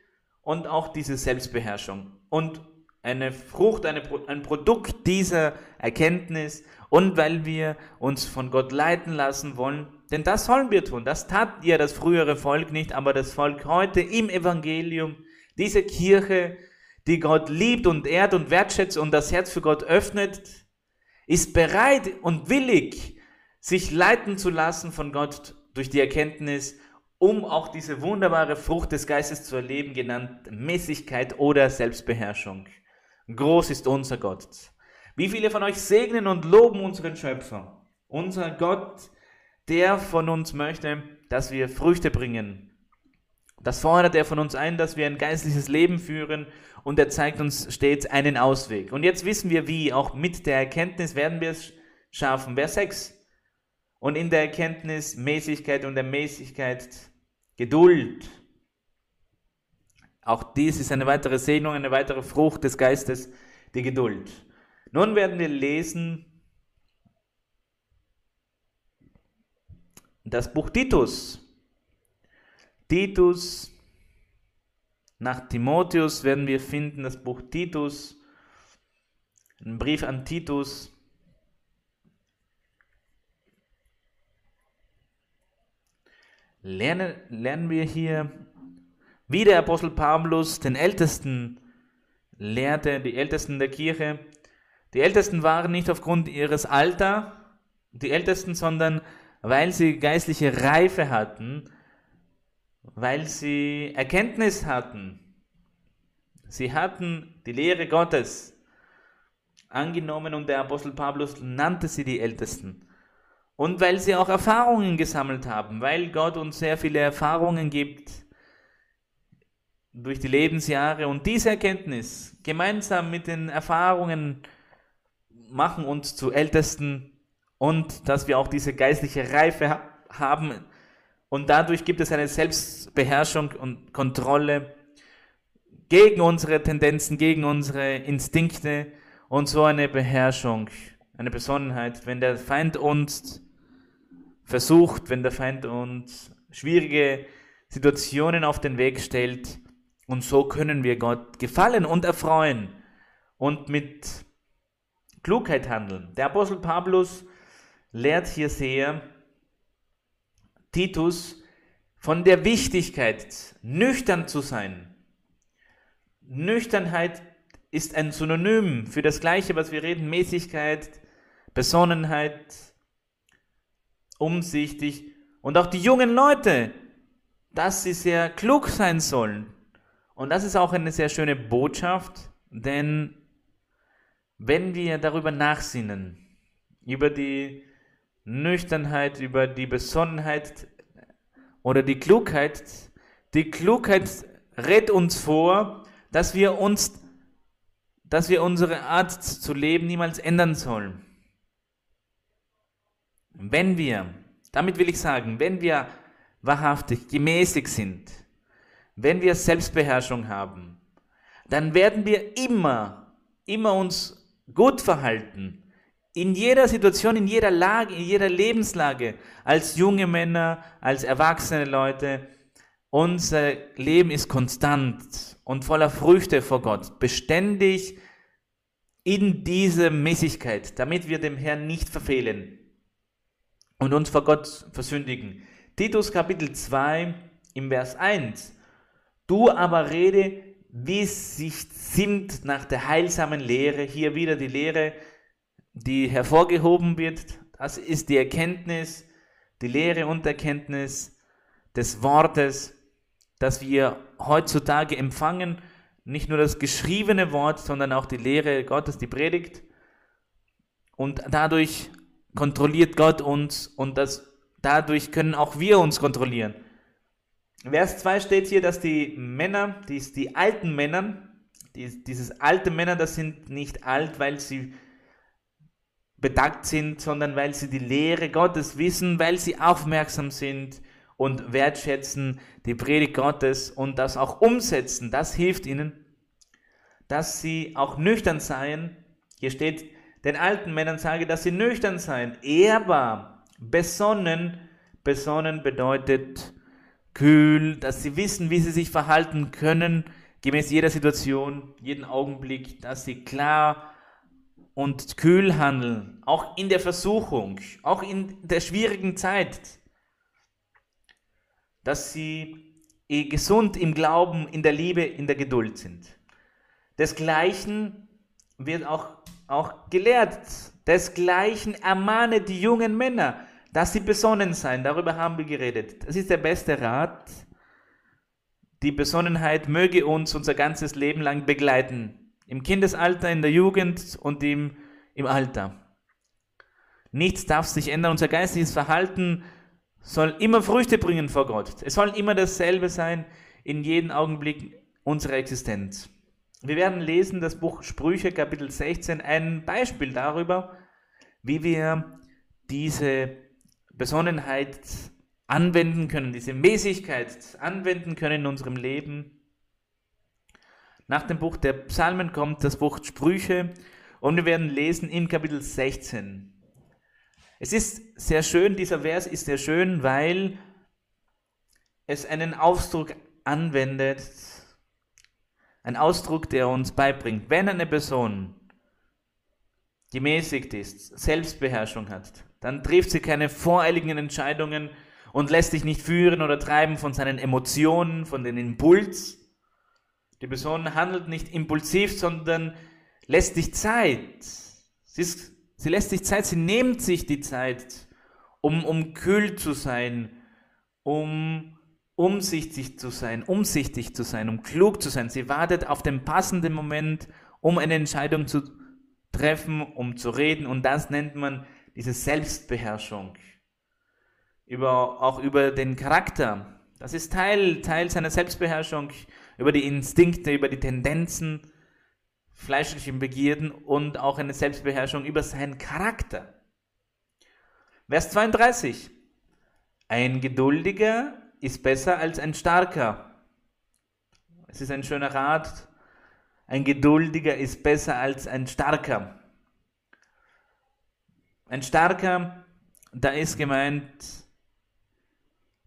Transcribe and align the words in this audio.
und 0.42 0.68
auch 0.68 0.92
diese 0.92 1.16
Selbstbeherrschung. 1.16 2.21
Und 2.29 2.61
eine 3.03 3.33
Frucht, 3.33 3.85
eine, 3.85 4.03
ein 4.29 4.43
Produkt 4.43 5.07
dieser 5.07 5.55
Erkenntnis 5.79 6.65
und 6.88 7.17
weil 7.17 7.45
wir 7.45 7.77
uns 7.99 8.25
von 8.25 8.51
Gott 8.51 8.71
leiten 8.71 9.15
lassen 9.15 9.57
wollen, 9.57 9.88
denn 10.11 10.23
das 10.23 10.47
sollen 10.47 10.71
wir 10.71 10.85
tun. 10.85 11.05
Das 11.05 11.27
tat 11.27 11.65
ja 11.65 11.79
das 11.79 11.93
frühere 11.93 12.37
Volk 12.37 12.71
nicht, 12.71 12.93
aber 12.93 13.12
das 13.12 13.33
Volk 13.33 13.65
heute 13.65 14.01
im 14.01 14.29
Evangelium, 14.29 15.17
diese 15.59 15.83
Kirche, 15.83 16.57
die 17.07 17.19
Gott 17.19 17.49
liebt 17.49 17.87
und 17.87 18.07
ehrt 18.07 18.35
und 18.35 18.51
wertschätzt 18.51 18.97
und 18.97 19.11
das 19.11 19.33
Herz 19.33 19.51
für 19.51 19.61
Gott 19.61 19.83
öffnet, 19.83 20.43
ist 21.27 21.55
bereit 21.55 22.11
und 22.23 22.49
willig, 22.49 23.19
sich 23.59 23.91
leiten 23.91 24.38
zu 24.38 24.51
lassen 24.51 24.93
von 24.93 25.12
Gott 25.12 25.55
durch 25.75 25.91
die 25.91 26.01
Erkenntnis, 26.01 26.77
um 27.19 27.45
auch 27.45 27.69
diese 27.69 28.03
wunderbare 28.03 28.57
Frucht 28.57 28.93
des 28.93 29.07
Geistes 29.07 29.45
zu 29.45 29.57
erleben, 29.57 29.95
genannt 29.95 30.51
Mäßigkeit 30.51 31.38
oder 31.38 31.71
Selbstbeherrschung. 31.71 32.67
Groß 33.37 33.71
ist 33.71 33.87
unser 33.87 34.16
Gott. 34.18 34.49
Wie 35.16 35.29
viele 35.29 35.51
von 35.51 35.62
euch 35.62 35.77
segnen 35.77 36.27
und 36.27 36.45
loben 36.45 36.81
unseren 36.81 37.16
Schöpfer? 37.16 37.87
Unser 38.09 38.51
Gott, 38.51 39.11
der 39.68 39.99
von 39.99 40.29
uns 40.29 40.53
möchte, 40.53 41.03
dass 41.29 41.51
wir 41.51 41.68
Früchte 41.68 42.11
bringen, 42.11 42.73
das 43.62 43.81
fordert 43.81 44.14
er 44.14 44.25
von 44.25 44.38
uns 44.38 44.55
ein, 44.55 44.77
dass 44.77 44.97
wir 44.97 45.07
ein 45.07 45.18
geistliches 45.18 45.68
Leben 45.68 45.99
führen 45.99 46.47
und 46.83 46.99
er 46.99 47.09
zeigt 47.09 47.40
uns 47.40 47.73
stets 47.73 48.07
einen 48.07 48.37
Ausweg. 48.37 48.92
Und 48.92 49.05
jetzt 49.05 49.25
wissen 49.25 49.51
wir 49.51 49.68
wie, 49.68 49.92
auch 49.92 50.14
mit 50.14 50.47
der 50.47 50.57
Erkenntnis 50.57 51.14
werden 51.14 51.40
wir 51.40 51.51
es 51.51 51.73
schaffen. 52.11 52.57
Vers 52.57 52.75
6. 52.75 53.14
Und 54.01 54.16
in 54.16 54.31
der 54.31 54.40
Erkenntnis 54.40 55.16
Mäßigkeit 55.16 55.85
und 55.85 55.95
der 55.95 56.05
Mäßigkeit 56.05 56.88
Geduld. 57.57 58.29
Auch 60.22 60.54
dies 60.54 60.78
ist 60.78 60.92
eine 60.92 61.06
weitere 61.06 61.38
Segnung, 61.38 61.74
eine 61.74 61.90
weitere 61.90 62.22
Frucht 62.22 62.62
des 62.64 62.78
Geistes, 62.78 63.28
die 63.74 63.82
Geduld. 63.82 64.30
Nun 64.92 65.14
werden 65.16 65.38
wir 65.38 65.48
lesen 65.48 66.26
das 70.24 70.52
Buch 70.52 70.70
Titus. 70.70 71.38
Titus, 72.88 73.70
nach 75.18 75.48
Timotheus 75.48 76.24
werden 76.24 76.46
wir 76.46 76.61
finden 76.61 77.02
das 77.02 77.22
Buch 77.22 77.42
Titus, 77.50 78.16
ein 79.64 79.78
Brief 79.78 80.02
an 80.02 80.24
Titus. 80.24 80.92
Lernen, 86.62 87.14
lernen 87.28 87.70
wir 87.70 87.85
hier, 87.85 88.30
wie 89.33 89.45
der 89.45 89.59
Apostel 89.59 89.90
Paulus 89.90 90.61
den 90.61 90.77
Ältesten 90.77 91.59
lehrte, 92.37 93.01
die 93.01 93.16
Ältesten 93.16 93.59
der 93.59 93.71
Kirche. 93.71 94.18
Die 94.92 95.01
Ältesten 95.01 95.42
waren 95.42 95.73
nicht 95.73 95.88
aufgrund 95.88 96.29
ihres 96.29 96.66
Alters 96.66 97.33
die 97.92 98.11
Ältesten, 98.11 98.55
sondern 98.55 99.01
weil 99.42 99.73
sie 99.73 99.99
geistliche 99.99 100.62
Reife 100.62 101.11
hatten, 101.11 101.71
weil 102.83 103.27
sie 103.27 103.92
Erkenntnis 103.95 104.66
hatten. 104.66 105.18
Sie 106.49 106.73
hatten 106.73 107.40
die 107.47 107.53
Lehre 107.53 107.88
Gottes 107.88 108.59
angenommen 109.68 110.35
und 110.35 110.49
der 110.49 110.61
Apostel 110.61 110.92
Paulus 110.92 111.40
nannte 111.40 111.88
sie 111.88 112.05
die 112.05 112.21
Ältesten. 112.21 112.87
Und 113.57 113.81
weil 113.81 113.99
sie 113.99 114.14
auch 114.14 114.29
Erfahrungen 114.29 114.97
gesammelt 114.97 115.47
haben, 115.47 115.81
weil 115.81 116.11
Gott 116.11 116.37
uns 116.37 116.59
sehr 116.59 116.77
viele 116.77 116.99
Erfahrungen 116.99 117.71
gibt 117.71 118.11
durch 119.92 120.18
die 120.18 120.28
Lebensjahre 120.28 121.07
und 121.09 121.26
diese 121.26 121.50
Erkenntnis 121.50 122.37
gemeinsam 122.42 123.11
mit 123.11 123.26
den 123.26 123.48
Erfahrungen 123.48 124.42
machen 125.50 125.85
uns 125.85 126.16
zu 126.16 126.33
Ältesten 126.33 127.12
und 127.59 128.09
dass 128.09 128.26
wir 128.26 128.38
auch 128.38 128.48
diese 128.48 128.72
geistliche 128.72 129.33
Reife 129.33 129.81
haben 130.09 130.55
und 131.33 131.48
dadurch 131.48 131.87
gibt 131.87 131.98
es 132.02 132.12
eine 132.12 132.28
Selbstbeherrschung 132.28 133.52
und 133.52 133.94
Kontrolle 133.94 134.74
gegen 135.88 136.20
unsere 136.20 136.62
Tendenzen, 136.62 137.16
gegen 137.16 137.44
unsere 137.44 137.96
Instinkte 137.96 138.92
und 139.31 139.48
so 139.48 139.64
eine 139.64 139.88
Beherrschung, 139.88 140.68
eine 141.16 141.31
Besonnenheit. 141.31 142.07
Wenn 142.07 142.20
der 142.20 142.37
Feind 142.37 142.76
uns 142.76 143.42
versucht, 144.44 145.09
wenn 145.09 145.22
der 145.22 145.33
Feind 145.33 145.64
uns 145.64 146.31
schwierige 146.50 147.24
Situationen 147.68 148.44
auf 148.44 148.61
den 148.61 148.76
Weg 148.76 149.00
stellt, 149.00 149.59
und 150.12 150.22
so 150.22 150.44
können 150.44 150.85
wir 150.85 150.98
Gott 150.98 151.38
gefallen 151.38 151.87
und 151.87 152.05
erfreuen 152.05 152.68
und 153.38 153.70
mit 153.70 154.27
Klugheit 155.22 155.70
handeln. 155.70 156.12
Der 156.18 156.27
Apostel 156.27 156.59
Paulus 156.59 157.25
lehrt 157.92 158.29
hier 158.29 158.51
sehr, 158.51 159.01
Titus 160.70 161.42
von 161.96 162.25
der 162.25 162.44
Wichtigkeit, 162.44 163.57
nüchtern 163.62 164.29
zu 164.29 164.42
sein. 164.42 164.94
Nüchternheit 166.20 167.22
ist 167.70 167.94
ein 167.94 168.12
Synonym 168.12 168.87
für 168.87 169.01
das 169.01 169.18
Gleiche, 169.18 169.57
was 169.57 169.72
wir 169.72 169.83
reden, 169.83 170.11
Mäßigkeit, 170.11 171.01
Besonnenheit, 171.55 172.55
umsichtig 174.18 175.07
und 175.40 175.57
auch 175.57 175.68
die 175.68 175.81
jungen 175.81 176.11
Leute, 176.11 176.70
dass 177.51 177.83
sie 177.83 177.94
sehr 177.94 178.29
klug 178.29 178.68
sein 178.68 179.01
sollen. 179.01 179.46
Und 180.14 180.31
das 180.31 180.44
ist 180.44 180.57
auch 180.57 180.72
eine 180.72 180.92
sehr 180.92 181.09
schöne 181.09 181.37
Botschaft, 181.37 182.31
denn 182.51 183.16
wenn 184.38 184.75
wir 184.75 184.98
darüber 184.98 185.31
nachsinnen, 185.31 186.18
über 186.85 187.11
die 187.11 187.64
Nüchternheit, 188.25 189.20
über 189.20 189.46
die 189.46 189.66
Besonnenheit 189.66 190.68
oder 191.62 191.83
die 191.83 191.98
Klugheit, 191.98 192.62
die 193.35 193.51
Klugheit 193.51 194.11
rät 194.57 194.90
uns 194.90 195.18
vor, 195.18 195.85
dass 196.11 196.35
wir 196.35 196.59
uns, 196.59 197.01
dass 198.05 198.29
wir 198.29 198.42
unsere 198.42 198.83
Art 198.83 199.11
zu 199.22 199.55
leben 199.55 199.87
niemals 199.87 200.18
ändern 200.18 200.55
sollen. 200.55 201.05
Wenn 203.31 203.79
wir, 203.79 204.12
damit 204.53 204.79
will 204.79 204.88
ich 204.88 205.01
sagen, 205.01 205.40
wenn 205.40 205.61
wir 205.61 205.88
wahrhaftig 206.42 207.09
gemäßig 207.09 207.68
sind, 207.68 208.21
wenn 208.96 209.20
wir 209.20 209.35
Selbstbeherrschung 209.35 210.28
haben, 210.28 210.81
dann 211.48 211.74
werden 211.74 212.05
wir 212.07 212.37
immer, 212.37 213.14
immer 213.46 213.74
uns 213.74 214.22
gut 214.52 214.81
verhalten. 214.81 215.62
In 216.14 216.35
jeder 216.35 216.68
Situation, 216.68 217.16
in 217.16 217.26
jeder 217.26 217.50
Lage, 217.50 217.94
in 217.94 218.02
jeder 218.02 218.28
Lebenslage, 218.28 219.14
als 219.44 219.76
junge 219.76 220.07
Männer, 220.07 220.62
als 220.81 221.05
erwachsene 221.05 221.64
Leute, 221.64 222.28
unser 222.90 223.55
Leben 223.76 224.11
ist 224.11 224.28
konstant 224.28 225.38
und 225.44 225.64
voller 225.64 225.88
Früchte 225.88 226.42
vor 226.42 226.61
Gott, 226.61 226.98
beständig 226.98 227.98
in 229.05 229.44
dieser 229.44 229.90
Mäßigkeit, 229.90 230.78
damit 230.78 231.09
wir 231.09 231.18
dem 231.18 231.37
Herrn 231.37 231.66
nicht 231.66 231.88
verfehlen 231.88 232.59
und 233.78 233.94
uns 233.94 234.11
vor 234.11 234.24
Gott 234.24 234.66
versündigen. 234.72 235.42
Titus 235.74 236.12
Kapitel 236.12 236.52
2 236.52 237.14
im 237.55 237.68
Vers 237.68 237.96
1. 237.96 238.55
Du 239.26 239.50
aber 239.50 239.90
rede, 239.90 240.42
wie 240.68 241.00
es 241.00 241.37
sich 241.37 241.68
sinnt 241.70 242.44
nach 242.44 242.64
der 242.64 242.88
heilsamen 242.88 243.40
Lehre. 243.40 243.82
Hier 243.82 244.14
wieder 244.14 244.37
die 244.37 244.48
Lehre, 244.48 244.94
die 245.74 246.08
hervorgehoben 246.08 246.96
wird. 246.96 247.38
Das 247.58 247.78
ist 247.78 248.08
die 248.08 248.16
Erkenntnis, 248.16 249.06
die 249.61 249.68
Lehre 249.68 250.06
und 250.06 250.26
Erkenntnis 250.26 251.16
des 251.76 252.02
Wortes, 252.02 252.74
das 253.38 253.61
wir 253.61 253.96
heutzutage 254.18 254.96
empfangen. 254.96 255.58
Nicht 256.04 256.28
nur 256.28 256.38
das 256.38 256.58
geschriebene 256.58 257.32
Wort, 257.32 257.61
sondern 257.61 257.92
auch 257.92 258.06
die 258.06 258.16
Lehre 258.16 258.64
Gottes, 258.64 258.98
die 258.98 259.06
Predigt. 259.06 259.62
Und 260.96 261.22
dadurch 261.30 261.90
kontrolliert 262.35 262.96
Gott 262.96 263.20
uns 263.20 263.66
und 263.66 263.98
das, 263.98 264.26
dadurch 264.62 265.12
können 265.12 265.35
auch 265.35 265.58
wir 265.58 265.78
uns 265.78 266.00
kontrollieren. 266.00 266.54
Vers 267.68 267.98
2 267.98 268.20
steht 268.20 268.46
hier, 268.48 268.61
dass 268.61 268.81
die 268.81 269.14
Männer, 269.16 269.81
die, 269.88 270.01
die 270.01 270.35
alten 270.35 270.75
Männer, 270.75 271.29
die, 271.77 272.03
dieses 272.03 272.40
alte 272.40 272.70
Männer, 272.70 272.96
das 272.96 273.14
sind 273.14 273.48
nicht 273.48 273.85
alt, 273.85 274.18
weil 274.18 274.40
sie 274.40 274.75
bedacht 276.18 276.64
sind, 276.64 277.01
sondern 277.01 277.37
weil 277.37 277.55
sie 277.55 277.68
die 277.68 277.79
Lehre 277.79 278.31
Gottes 278.31 278.79
wissen, 278.79 279.18
weil 279.18 279.38
sie 279.38 279.61
aufmerksam 279.61 280.31
sind 280.31 280.83
und 281.16 281.53
wertschätzen 281.53 282.40
die 282.66 282.75
Predigt 282.75 283.14
Gottes 283.14 283.70
und 283.70 283.98
das 283.98 284.16
auch 284.16 284.40
umsetzen. 284.40 285.11
Das 285.11 285.35
hilft 285.35 285.66
ihnen, 285.66 286.05
dass 287.09 287.40
sie 287.40 287.72
auch 287.77 287.98
nüchtern 287.98 288.40
seien. 288.40 288.96
Hier 289.38 289.51
steht, 289.51 289.85
den 290.25 290.37
alten 290.37 290.72
Männern 290.75 290.98
sage, 290.98 291.27
dass 291.27 291.42
sie 291.42 291.51
nüchtern 291.51 291.98
seien, 291.98 292.38
ehrbar, 292.42 293.44
besonnen. 293.59 294.59
Besonnen 295.05 295.62
bedeutet 295.64 296.55
kühl, 297.14 297.77
dass 297.77 298.03
sie 298.03 298.16
wissen, 298.16 298.51
wie 298.51 298.61
sie 298.61 298.70
sich 298.70 298.90
verhalten 298.90 299.51
können, 299.51 300.05
gemäß 300.40 300.70
jeder 300.70 300.90
Situation, 300.90 301.75
jeden 301.81 302.05
Augenblick, 302.05 302.81
dass 302.81 303.05
sie 303.05 303.25
klar 303.25 303.92
und 304.75 305.16
kühl 305.16 305.57
handeln, 305.57 306.22
auch 306.25 306.57
in 306.57 306.68
der 306.68 306.81
Versuchung, 306.81 307.61
auch 307.83 308.03
in 308.03 308.37
der 308.42 308.61
schwierigen 308.61 309.16
Zeit, 309.16 309.61
dass 311.85 312.12
sie 312.12 312.75
eh 313.09 313.25
gesund 313.25 313.77
im 313.77 313.94
Glauben, 313.94 314.48
in 314.48 314.62
der 314.62 314.72
Liebe, 314.72 315.03
in 315.03 315.27
der 315.27 315.37
Geduld 315.37 315.77
sind. 315.77 316.18
Desgleichen 316.98 318.09
wird 318.59 318.87
auch, 318.87 319.11
auch 319.46 319.90
gelehrt, 319.90 320.38
desgleichen 320.87 321.75
ermahne 321.75 322.40
die 322.40 322.61
jungen 322.61 322.96
Männer, 322.96 323.46
dass 323.72 323.92
sie 323.92 324.00
besonnen 324.00 324.52
sein, 324.52 324.85
darüber 324.85 325.16
haben 325.16 325.38
wir 325.38 325.46
geredet. 325.46 326.06
Das 326.06 326.14
ist 326.14 326.30
der 326.30 326.37
beste 326.37 326.80
Rat. 326.80 327.30
Die 328.82 328.92
Besonnenheit 328.92 329.68
möge 329.68 330.06
uns 330.06 330.35
unser 330.35 330.54
ganzes 330.54 330.94
Leben 330.94 331.22
lang 331.22 331.46
begleiten. 331.46 332.35
Im 332.46 332.62
Kindesalter, 332.62 333.30
in 333.30 333.40
der 333.40 333.50
Jugend 333.50 334.18
und 334.20 334.42
im, 334.42 334.76
im 335.14 335.26
Alter. 335.26 335.96
Nichts 337.12 337.46
darf 337.46 337.66
sich 337.66 337.88
ändern. 337.88 338.12
Unser 338.12 338.28
geistiges 338.28 338.72
Verhalten 338.72 339.44
soll 340.00 340.37
immer 340.40 340.62
Früchte 340.62 340.98
bringen 340.98 341.28
vor 341.28 341.46
Gott. 341.46 341.82
Es 341.82 341.94
soll 341.94 342.11
immer 342.11 342.35
dasselbe 342.35 342.88
sein 342.88 343.24
in 343.64 343.85
jedem 343.85 344.11
Augenblick 344.11 344.82
unserer 345.04 345.35
Existenz. 345.35 346.11
Wir 346.62 346.76
werden 346.76 347.00
lesen 347.00 347.40
das 347.40 347.58
Buch 347.58 347.82
Sprüche 347.82 348.32
Kapitel 348.32 348.70
16, 348.70 349.20
ein 349.20 349.64
Beispiel 349.64 350.12
darüber, 350.12 350.76
wie 351.42 351.62
wir 351.62 352.18
diese 352.70 353.37
Besonnenheit 353.92 354.81
anwenden 355.46 356.09
können, 356.09 356.33
diese 356.33 356.55
Mäßigkeit 356.55 357.59
anwenden 357.61 358.16
können 358.16 358.42
in 358.42 358.46
unserem 358.46 358.76
Leben. 358.76 359.38
Nach 361.09 361.26
dem 361.26 361.38
Buch 361.38 361.57
der 361.57 361.74
Psalmen 361.74 362.33
kommt 362.33 362.64
das 362.64 362.76
Buch 362.76 363.05
Sprüche 363.05 363.74
und 364.20 364.37
wir 364.37 364.44
werden 364.44 364.68
lesen 364.68 365.11
in 365.11 365.28
Kapitel 365.28 365.61
16. 365.61 366.52
Es 367.59 367.72
ist 367.72 368.18
sehr 368.18 368.42
schön, 368.42 368.76
dieser 368.76 369.00
Vers 369.00 369.26
ist 369.26 369.44
sehr 369.44 369.59
schön, 369.59 370.02
weil 370.02 370.59
es 372.07 372.26
einen 372.26 372.55
Ausdruck 372.55 373.14
anwendet, 373.44 374.22
ein 375.83 375.96
Ausdruck, 375.96 376.48
der 376.50 376.68
uns 376.68 376.92
beibringt, 376.92 377.50
wenn 377.50 377.68
eine 377.68 377.87
Person 377.87 378.55
gemäßigt 380.12 380.74
ist, 380.74 381.18
Selbstbeherrschung 381.18 382.09
hat, 382.09 382.44
dann 382.62 382.83
trifft 382.83 383.11
sie 383.11 383.20
keine 383.20 383.48
voreiligen 383.48 384.16
Entscheidungen 384.16 384.88
und 385.33 385.51
lässt 385.51 385.72
sich 385.72 385.85
nicht 385.85 386.01
führen 386.01 386.40
oder 386.40 386.59
treiben 386.59 386.96
von 386.96 387.12
seinen 387.12 387.38
Emotionen, 387.38 388.25
von 388.25 388.44
den 388.44 388.57
Impuls. 388.57 389.38
Die 390.40 390.46
Person 390.46 390.94
handelt 390.94 391.29
nicht 391.29 391.53
impulsiv, 391.53 392.18
sondern 392.18 392.75
lässt 393.27 393.55
sich 393.55 393.75
Zeit. 393.75 394.44
Sie, 395.05 395.22
ist, 395.22 395.53
sie 395.77 395.88
lässt 395.88 396.11
sich 396.11 396.25
Zeit, 396.25 396.46
sie 396.46 396.57
nimmt 396.57 397.03
sich 397.03 397.27
die 397.27 397.40
Zeit, 397.40 398.09
um, 398.61 398.85
um 398.85 399.12
kühl 399.14 399.57
zu 399.57 399.72
sein, 399.72 400.31
um 401.03 401.77
umsichtig 402.14 402.98
zu 402.98 403.11
sein, 403.11 403.42
umsichtig 403.42 404.14
zu 404.14 404.22
sein, 404.22 404.48
um 404.48 404.62
klug 404.62 405.03
zu 405.03 405.09
sein. 405.09 405.31
Sie 405.31 405.48
wartet 405.48 405.87
auf 405.87 406.03
den 406.03 406.25
passenden 406.25 406.72
Moment, 406.72 407.29
um 407.61 407.79
eine 407.79 407.94
Entscheidung 407.94 408.46
zu 408.46 408.62
treffen, 409.33 409.81
um 409.81 410.16
zu 410.16 410.31
reden. 410.31 410.66
Und 410.66 410.85
das 410.85 411.11
nennt 411.11 411.35
man 411.35 411.66
diese 411.94 412.12
Selbstbeherrschung, 412.12 413.35
über, 414.66 415.20
auch 415.20 415.38
über 415.38 415.70
den 415.70 415.96
Charakter. 415.96 416.81
Das 416.98 417.12
ist 417.12 417.33
Teil, 417.33 417.83
Teil 417.83 418.11
seiner 418.11 418.31
Selbstbeherrschung, 418.31 419.11
über 419.59 419.72
die 419.72 419.87
Instinkte, 419.87 420.52
über 420.52 420.68
die 420.68 420.81
Tendenzen, 420.81 421.70
fleischlichen 422.55 423.18
Begierden 423.18 423.70
und 423.70 424.18
auch 424.18 424.38
eine 424.38 424.55
Selbstbeherrschung 424.55 425.24
über 425.24 425.42
seinen 425.42 425.78
Charakter. 425.78 426.55
Vers 428.09 428.31
32. 428.31 429.11
Ein 430.09 430.40
Geduldiger 430.40 431.35
ist 431.61 431.83
besser 431.83 432.18
als 432.18 432.38
ein 432.38 432.55
Starker. 432.55 433.35
Es 434.68 434.81
ist 434.81 434.90
ein 434.90 435.02
schöner 435.02 435.35
Rat. 435.35 435.88
Ein 436.66 436.85
Geduldiger 436.85 437.57
ist 437.57 437.83
besser 437.83 438.16
als 438.16 438.46
ein 438.46 438.66
Starker. 438.66 439.41
Ein 441.72 441.80
starker, 441.80 442.66
da 443.14 443.30
ist 443.30 443.56
gemeint, 443.56 444.04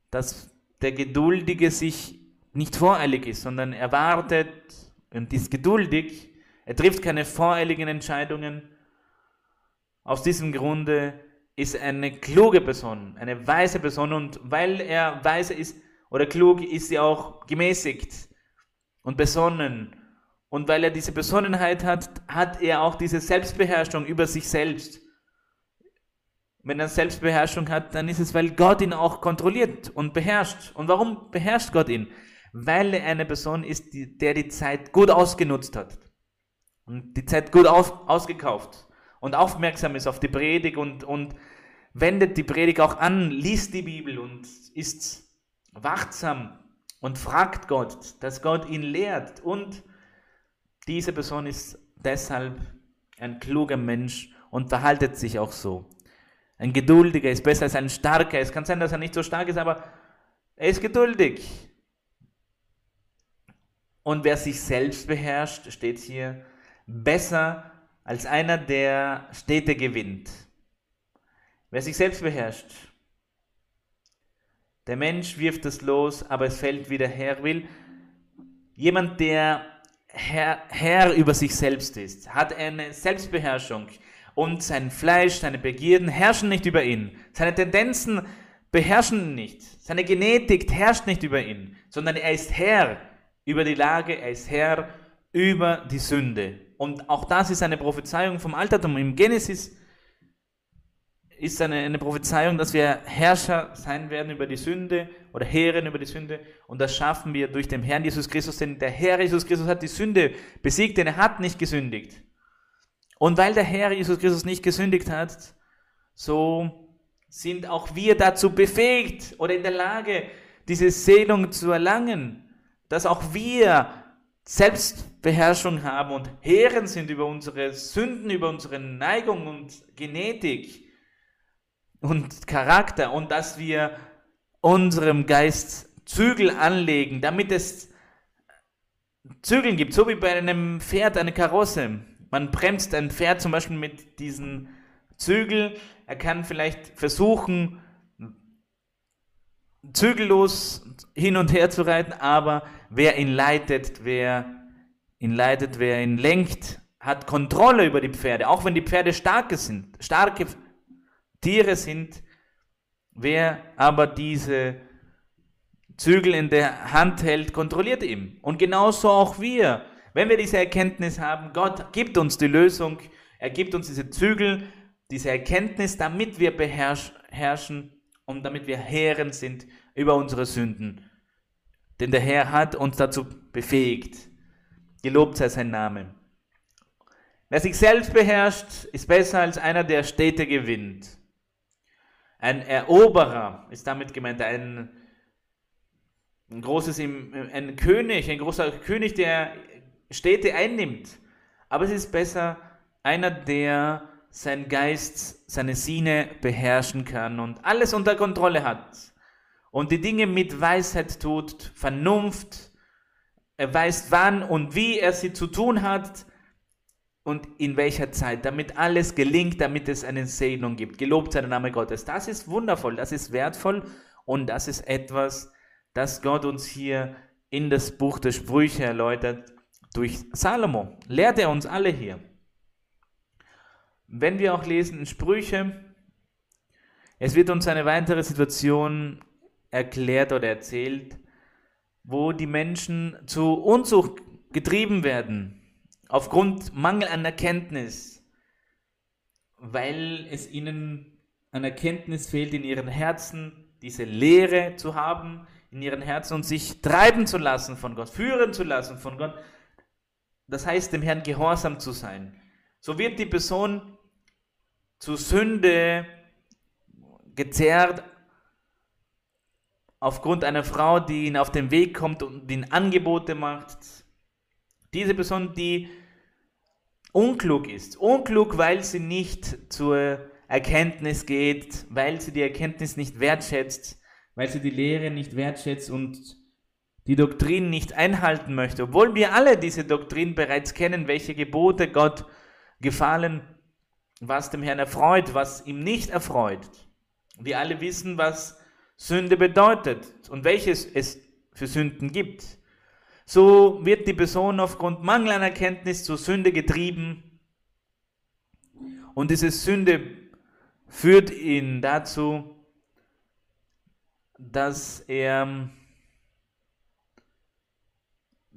dass 0.10 0.50
der 0.82 0.94
Geduldige 0.94 1.70
sich 1.70 2.20
nicht 2.54 2.76
voreilig 2.76 3.28
ist, 3.28 3.44
sondern 3.44 3.72
er 3.72 3.92
wartet 3.92 4.50
und 5.12 5.32
ist 5.32 5.52
geduldig. 5.52 6.34
Er 6.66 6.76
trifft 6.76 7.04
keine 7.04 7.24
voreiligen 7.24 7.88
Entscheidungen. 7.88 8.68
Aus 10.04 10.24
diesem 10.24 10.52
Grunde 10.52 11.24
ist 11.56 11.80
eine 11.80 12.14
kluge 12.14 12.62
Person, 12.62 13.16
eine 13.20 13.46
weise 13.46 13.80
Person 13.80 14.12
und 14.12 14.40
weil 14.42 14.82
er 14.82 15.24
weise 15.24 15.54
ist 15.54 15.78
oder 16.10 16.26
klug, 16.26 16.64
ist 16.64 16.88
sie 16.88 16.98
auch 16.98 17.46
gemäßigt 17.46 18.12
und 19.04 19.18
besonnen 19.18 19.96
Und 20.50 20.68
weil 20.68 20.84
er 20.84 20.90
diese 20.90 21.12
Besonnenheit 21.12 21.84
hat, 21.84 22.10
hat 22.28 22.60
er 22.64 22.82
auch 22.82 22.96
diese 22.96 23.20
Selbstbeherrschung 23.20 24.08
über 24.08 24.26
sich 24.26 24.50
selbst. 24.50 25.05
Wenn 26.66 26.80
er 26.80 26.88
Selbstbeherrschung 26.88 27.70
hat, 27.70 27.94
dann 27.94 28.10
ist 28.10 28.18
es, 28.18 28.34
weil 28.34 28.50
Gott 28.50 28.82
ihn 28.82 28.92
auch 28.92 29.22
kontrolliert 29.22 29.92
und 29.92 30.16
beherrscht. 30.16 30.76
Und 30.76 30.88
warum 30.88 31.30
beherrscht 31.30 31.72
Gott 31.72 31.90
ihn? 31.90 32.08
Weil 32.54 32.96
er 32.96 33.06
eine 33.06 33.28
Person 33.28 33.64
ist, 33.64 33.94
die, 33.94 34.18
der 34.18 34.34
die 34.34 34.48
Zeit 34.48 34.92
gut 34.92 35.12
ausgenutzt 35.12 35.76
hat. 35.76 36.00
Und 36.86 37.14
die 37.14 37.26
Zeit 37.26 37.52
gut 37.52 37.68
aus, 37.68 37.92
ausgekauft. 38.08 38.88
Und 39.20 39.36
aufmerksam 39.36 39.96
ist 39.96 40.08
auf 40.08 40.20
die 40.20 40.28
Predigt 40.28 40.78
und, 40.78 41.04
und 41.04 41.36
wendet 41.94 42.36
die 42.36 42.44
Predigt 42.44 42.82
auch 42.82 42.98
an, 42.98 43.30
liest 43.30 43.76
die 43.76 43.84
Bibel 43.84 44.18
und 44.18 44.48
ist 44.74 45.32
wachsam 45.72 46.58
und 47.00 47.20
fragt 47.20 47.68
Gott, 47.68 48.16
dass 48.22 48.42
Gott 48.42 48.68
ihn 48.68 48.82
lehrt. 48.82 49.40
Und 49.40 49.84
diese 50.88 51.14
Person 51.14 51.46
ist 51.46 51.78
deshalb 51.96 52.60
ein 53.20 53.40
kluger 53.40 53.78
Mensch 53.78 54.32
und 54.50 54.70
verhaltet 54.70 55.16
sich 55.16 55.38
auch 55.38 55.52
so. 55.52 55.95
Ein 56.58 56.74
geduldiger 56.74 57.30
ist 57.30 57.44
besser 57.44 57.64
als 57.64 57.76
ein 57.76 57.90
starker. 57.90 58.40
Es 58.40 58.52
kann 58.52 58.66
sein, 58.66 58.80
dass 58.80 58.92
er 58.92 58.98
nicht 58.98 59.14
so 59.14 59.24
stark 59.24 59.48
ist, 59.50 59.58
aber 59.58 59.84
er 60.56 60.70
ist 60.70 60.82
geduldig. 60.82 61.70
Und 64.04 64.24
wer 64.24 64.38
sich 64.38 64.62
selbst 64.62 65.08
beherrscht, 65.08 65.72
steht 65.72 66.00
hier, 66.00 66.46
besser 66.86 67.72
als 68.04 68.26
einer, 68.26 68.58
der 68.58 69.28
Städte 69.34 69.76
gewinnt. 69.76 70.30
Wer 71.72 71.82
sich 71.82 71.98
selbst 71.98 72.22
beherrscht. 72.22 72.72
Der 74.88 74.96
Mensch 74.96 75.38
wirft 75.40 75.66
es 75.66 75.82
los, 75.82 76.24
aber 76.24 76.46
es 76.46 76.60
fällt 76.60 76.90
wieder 76.90 77.08
her 77.08 77.42
will. 77.44 77.68
Jemand, 78.76 79.20
der 79.20 79.66
Herr, 80.08 80.62
Herr 80.70 81.14
über 81.14 81.34
sich 81.34 81.56
selbst 81.56 81.98
ist, 81.98 82.34
hat 82.34 82.54
eine 82.54 82.94
Selbstbeherrschung 82.94 83.88
und 84.36 84.62
sein 84.62 84.92
Fleisch, 84.92 85.36
seine 85.36 85.58
Begierden 85.58 86.10
herrschen 86.10 86.50
nicht 86.50 86.66
über 86.66 86.84
ihn. 86.84 87.18
Seine 87.32 87.56
Tendenzen 87.56 88.22
beherrschen 88.72 89.22
ihn 89.22 89.36
nicht. 89.36 89.62
Seine 89.62 90.04
Genetik 90.04 90.72
herrscht 90.72 91.08
nicht 91.08 91.24
über 91.24 91.42
ihn, 91.42 91.76
sondern 91.90 92.18
er 92.18 92.32
ist 92.32 92.52
Herr 92.52 92.98
über 93.46 93.64
die 93.64 93.76
Lage, 93.76 94.20
er 94.20 94.30
ist 94.30 94.52
Herr 94.52 94.90
über 95.32 95.86
die 95.90 96.00
Sünde. 96.00 96.60
Und 96.78 97.10
auch 97.10 97.26
das 97.26 97.50
ist 97.50 97.64
eine 97.64 97.78
Prophezeiung 97.78 98.40
vom 98.40 98.54
Altertum. 98.54 98.98
Im 98.98 99.16
Genesis 99.16 99.78
ist 101.38 101.62
eine, 101.62 101.76
eine 101.76 101.98
Prophezeiung, 101.98 102.58
dass 102.58 102.74
wir 102.74 103.00
Herrscher 103.06 103.70
sein 103.74 104.10
werden 104.10 104.32
über 104.32 104.48
die 104.48 104.58
Sünde 104.58 105.10
oder 105.34 105.46
Herren 105.46 105.86
über 105.86 106.00
die 106.00 106.06
Sünde. 106.06 106.40
Und 106.68 106.80
das 106.80 106.96
schaffen 106.96 107.34
wir 107.34 107.48
durch 107.48 107.68
den 107.68 107.84
Herrn 107.84 108.04
Jesus 108.04 108.30
Christus, 108.30 108.58
denn 108.58 108.80
der 108.80 108.90
Herr 108.90 109.22
Jesus 109.22 109.46
Christus 109.46 109.68
hat 109.68 109.82
die 109.84 109.88
Sünde 109.88 110.34
besiegt, 110.62 110.98
denn 110.98 111.08
er 111.08 111.18
hat 111.18 111.40
nicht 111.40 111.60
gesündigt. 111.60 112.22
Und 113.26 113.40
weil 113.40 113.56
der 113.56 113.64
Herr 113.64 113.92
Jesus 113.92 114.20
Christus 114.20 114.46
nicht 114.46 114.62
gesündigt 114.62 115.10
hat, 115.10 115.56
so 116.14 116.94
sind 117.28 117.66
auch 117.66 117.96
wir 117.96 118.16
dazu 118.16 118.52
befähigt 118.52 119.34
oder 119.40 119.56
in 119.56 119.64
der 119.64 119.72
Lage, 119.72 120.30
diese 120.68 120.92
Seelung 120.92 121.52
zu 121.52 121.72
erlangen, 121.72 122.48
dass 122.88 123.08
auch 123.08 123.34
wir 123.34 123.90
Selbstbeherrschung 124.44 125.82
haben 125.82 126.14
und 126.14 126.30
Herren 126.42 126.86
sind 126.86 127.10
über 127.10 127.26
unsere 127.26 127.74
Sünden, 127.74 128.30
über 128.30 128.48
unsere 128.48 128.80
Neigung 128.80 129.48
und 129.48 129.74
Genetik 129.96 130.88
und 132.02 132.46
Charakter 132.46 133.12
und 133.12 133.32
dass 133.32 133.58
wir 133.58 133.98
unserem 134.62 135.26
Geist 135.26 135.90
Zügel 136.08 136.52
anlegen, 136.52 137.22
damit 137.22 137.52
es 137.52 137.90
Zügel 139.42 139.76
gibt, 139.76 139.96
so 139.96 140.08
wie 140.08 140.14
bei 140.14 140.32
einem 140.36 140.80
Pferd 140.80 141.18
eine 141.18 141.32
Karosse. 141.32 142.02
Man 142.30 142.52
bremst 142.52 142.94
ein 142.94 143.12
Pferd 143.12 143.42
zum 143.42 143.52
Beispiel 143.52 143.78
mit 143.78 144.20
diesen 144.20 144.70
Zügel. 145.18 145.78
Er 146.08 146.16
kann 146.16 146.44
vielleicht 146.44 146.98
versuchen, 146.98 147.82
zügellos 149.94 150.86
hin 151.14 151.38
und 151.38 151.54
her 151.54 151.70
zu 151.70 151.84
reiten, 151.84 152.14
aber 152.14 152.64
wer 152.90 153.18
ihn 153.18 153.32
leitet, 153.32 154.04
wer 154.04 154.46
ihn 155.20 155.34
leitet, 155.34 155.80
wer 155.80 156.02
ihn 156.04 156.18
lenkt, 156.18 156.82
hat 157.00 157.28
Kontrolle 157.28 157.86
über 157.86 158.02
die 158.02 158.10
Pferde, 158.10 158.50
auch 158.50 158.66
wenn 158.66 158.74
die 158.74 158.82
Pferde 158.82 159.14
starke 159.14 159.58
sind, 159.58 159.96
starke 160.00 160.48
Tiere 161.42 161.76
sind. 161.76 162.24
Wer 163.18 163.62
aber 163.78 164.08
diese 164.08 164.76
Zügel 165.96 166.34
in 166.34 166.50
der 166.50 166.92
Hand 166.92 167.24
hält, 167.24 167.54
kontrolliert 167.54 168.04
ihn. 168.04 168.40
Und 168.42 168.58
genauso 168.58 169.10
auch 169.10 169.40
wir. 169.40 169.86
Wenn 170.16 170.30
wir 170.30 170.38
diese 170.38 170.58
Erkenntnis 170.58 171.20
haben, 171.20 171.52
Gott 171.52 171.92
gibt 171.92 172.18
uns 172.18 172.38
die 172.38 172.48
Lösung, 172.48 173.00
er 173.38 173.50
gibt 173.50 173.76
uns 173.76 173.88
diese 173.88 174.10
Zügel, 174.10 174.64
diese 175.12 175.30
Erkenntnis, 175.30 175.98
damit 175.98 176.40
wir 176.40 176.56
beherrschen 176.56 177.92
und 178.24 178.44
damit 178.44 178.66
wir 178.66 178.78
Herren 178.78 179.34
sind 179.34 179.68
über 179.94 180.16
unsere 180.16 180.46
Sünden. 180.46 181.12
Denn 182.00 182.12
der 182.12 182.22
Herr 182.22 182.50
hat 182.54 182.76
uns 182.76 182.96
dazu 182.96 183.26
befähigt. 183.52 184.30
Gelobt 185.04 185.36
sei 185.36 185.50
sein 185.50 185.70
Name. 185.70 186.16
Wer 187.50 187.60
sich 187.60 187.76
selbst 187.76 188.14
beherrscht, 188.14 188.86
ist 188.94 189.10
besser 189.10 189.42
als 189.42 189.58
einer, 189.58 189.84
der 189.84 190.04
Städte 190.04 190.48
gewinnt. 190.48 191.18
Ein 192.40 192.62
Eroberer 192.62 193.68
ist 193.70 193.86
damit 193.86 194.14
gemeint, 194.14 194.42
ein, 194.42 194.90
ein 196.50 196.62
großes, 196.62 197.02
ein 197.02 197.76
König, 197.76 198.32
ein 198.32 198.40
großer 198.40 198.72
König, 198.72 199.16
der 199.16 199.54
Städte 200.10 200.54
einnimmt. 200.54 201.10
Aber 201.70 201.86
es 201.86 201.92
ist 201.92 202.12
besser 202.12 202.58
einer, 203.04 203.32
der 203.32 204.10
sein 204.30 204.68
Geist, 204.68 205.50
seine 205.50 205.76
Sinne 205.76 206.30
beherrschen 206.42 207.06
kann 207.06 207.40
und 207.40 207.64
alles 207.64 207.94
unter 207.94 208.16
Kontrolle 208.16 208.64
hat 208.64 209.14
und 209.72 209.92
die 209.92 210.02
Dinge 210.02 210.28
mit 210.28 210.60
Weisheit 210.60 211.22
tut, 211.22 211.72
Vernunft, 211.74 212.72
er 213.58 213.74
weiß 213.74 214.08
wann 214.10 214.44
und 214.44 214.76
wie 214.76 215.00
er 215.00 215.14
sie 215.14 215.32
zu 215.32 215.48
tun 215.48 215.82
hat 215.82 216.26
und 217.24 217.48
in 217.58 217.78
welcher 217.78 218.12
Zeit, 218.12 218.46
damit 218.46 218.78
alles 218.78 219.16
gelingt, 219.16 219.62
damit 219.62 219.88
es 219.88 220.04
eine 220.04 220.28
Segnung 220.28 220.76
gibt. 220.76 220.98
Gelobt 220.98 221.34
sei 221.34 221.40
der 221.40 221.50
Name 221.50 221.72
Gottes. 221.72 222.04
Das 222.04 222.28
ist 222.28 222.50
wundervoll, 222.50 222.98
das 222.98 223.12
ist 223.12 223.32
wertvoll 223.32 223.84
und 224.26 224.48
das 224.48 224.68
ist 224.68 224.88
etwas, 224.88 225.52
das 225.94 226.22
Gott 226.22 226.44
uns 226.44 226.66
hier 226.66 227.16
in 227.50 227.70
das 227.70 227.98
Buch 227.98 228.20
der 228.20 228.34
Sprüche 228.34 228.84
erläutert 228.84 229.55
durch 229.96 230.20
Salomo. 230.34 230.98
Lehrt 231.08 231.40
er 231.40 231.50
uns 231.50 231.66
alle 231.66 231.90
hier. 231.90 232.20
Wenn 234.08 234.40
wir 234.40 234.54
auch 234.54 234.66
lesen 234.66 235.00
in 235.00 235.06
Sprüche, 235.06 235.84
es 237.18 237.36
wird 237.36 237.50
uns 237.50 237.68
eine 237.68 237.86
weitere 237.86 238.24
Situation 238.24 239.24
erklärt 239.72 240.32
oder 240.32 240.48
erzählt, 240.48 241.18
wo 242.04 242.32
die 242.32 242.48
Menschen 242.48 243.18
zu 243.26 243.54
Unzucht 243.54 244.22
getrieben 244.52 245.04
werden, 245.04 245.62
aufgrund 246.08 246.76
Mangel 246.76 247.10
an 247.10 247.26
Erkenntnis, 247.26 248.24
weil 249.58 250.28
es 250.30 250.50
ihnen 250.50 251.18
an 251.52 251.64
Erkenntnis 251.64 252.30
fehlt, 252.30 252.54
in 252.54 252.64
ihren 252.64 252.88
Herzen 252.88 253.74
diese 253.82 254.04
Lehre 254.04 254.76
zu 254.76 254.96
haben, 254.96 255.48
in 255.72 255.82
ihren 255.82 256.02
Herzen 256.02 256.36
und 256.36 256.44
sich 256.44 256.82
treiben 256.82 257.28
zu 257.28 257.38
lassen 257.38 257.76
von 257.76 257.96
Gott, 257.96 258.10
führen 258.10 258.54
zu 258.54 258.64
lassen 258.64 258.98
von 258.98 259.18
Gott, 259.18 259.34
das 260.48 260.66
heißt, 260.66 260.94
dem 260.94 261.02
Herrn 261.02 261.24
gehorsam 261.24 261.80
zu 261.80 261.92
sein. 261.92 262.40
So 262.80 262.98
wird 262.98 263.20
die 263.20 263.26
Person 263.26 263.98
zu 265.00 265.16
Sünde 265.16 266.06
gezerrt 267.36 268.04
aufgrund 270.00 270.44
einer 270.44 270.64
Frau, 270.64 271.00
die 271.00 271.26
ihn 271.26 271.38
auf 271.38 271.52
den 271.52 271.72
Weg 271.72 271.96
kommt 271.96 272.22
und 272.22 272.50
ihn 272.52 272.66
Angebote 272.66 273.36
macht. 273.36 273.78
Diese 274.94 275.14
Person, 275.16 275.54
die 275.54 275.90
unklug 277.12 277.68
ist. 277.68 277.98
Unklug, 277.98 278.58
weil 278.58 278.84
sie 278.84 279.00
nicht 279.00 279.74
zur 279.74 280.30
Erkenntnis 280.48 281.26
geht, 281.26 281.86
weil 281.90 282.22
sie 282.22 282.32
die 282.32 282.42
Erkenntnis 282.42 282.98
nicht 282.98 283.20
wertschätzt, 283.20 284.00
weil 284.36 284.50
sie 284.50 284.60
die 284.60 284.70
Lehre 284.70 285.10
nicht 285.10 285.36
wertschätzt 285.36 285.90
und 285.90 286.18
die 287.08 287.16
Doktrin 287.16 287.70
nicht 287.70 287.94
einhalten 287.94 288.56
möchte, 288.56 288.84
obwohl 288.84 289.14
wir 289.16 289.34
alle 289.34 289.58
diese 289.58 289.84
Doktrin 289.84 290.36
bereits 290.36 290.74
kennen, 290.74 291.08
welche 291.08 291.36
Gebote 291.36 291.92
Gott 291.92 292.26
gefallen, 292.82 293.42
was 294.22 294.50
dem 294.50 294.64
Herrn 294.64 294.80
erfreut, 294.80 295.34
was 295.34 295.66
ihm 295.66 295.84
nicht 295.84 296.10
erfreut. 296.10 296.68
Wir 297.40 297.60
alle 297.60 297.82
wissen, 297.82 298.18
was 298.18 298.60
Sünde 298.96 299.38
bedeutet 299.38 300.30
und 300.30 300.44
welches 300.44 300.86
es 300.86 301.20
für 301.52 301.68
Sünden 301.68 302.12
gibt. 302.12 302.58
So 303.26 303.86
wird 303.86 304.08
die 304.08 304.14
Person 304.14 304.60
aufgrund 304.60 305.04
Mangel 305.04 305.32
an 305.32 305.42
Erkenntnis 305.42 306.04
zur 306.04 306.18
Sünde 306.18 306.52
getrieben 306.52 307.36
und 309.16 309.32
diese 309.32 309.50
Sünde 309.50 310.18
führt 310.88 311.32
ihn 311.32 311.82
dazu, 311.82 312.56
dass 314.38 315.00
er 315.00 315.70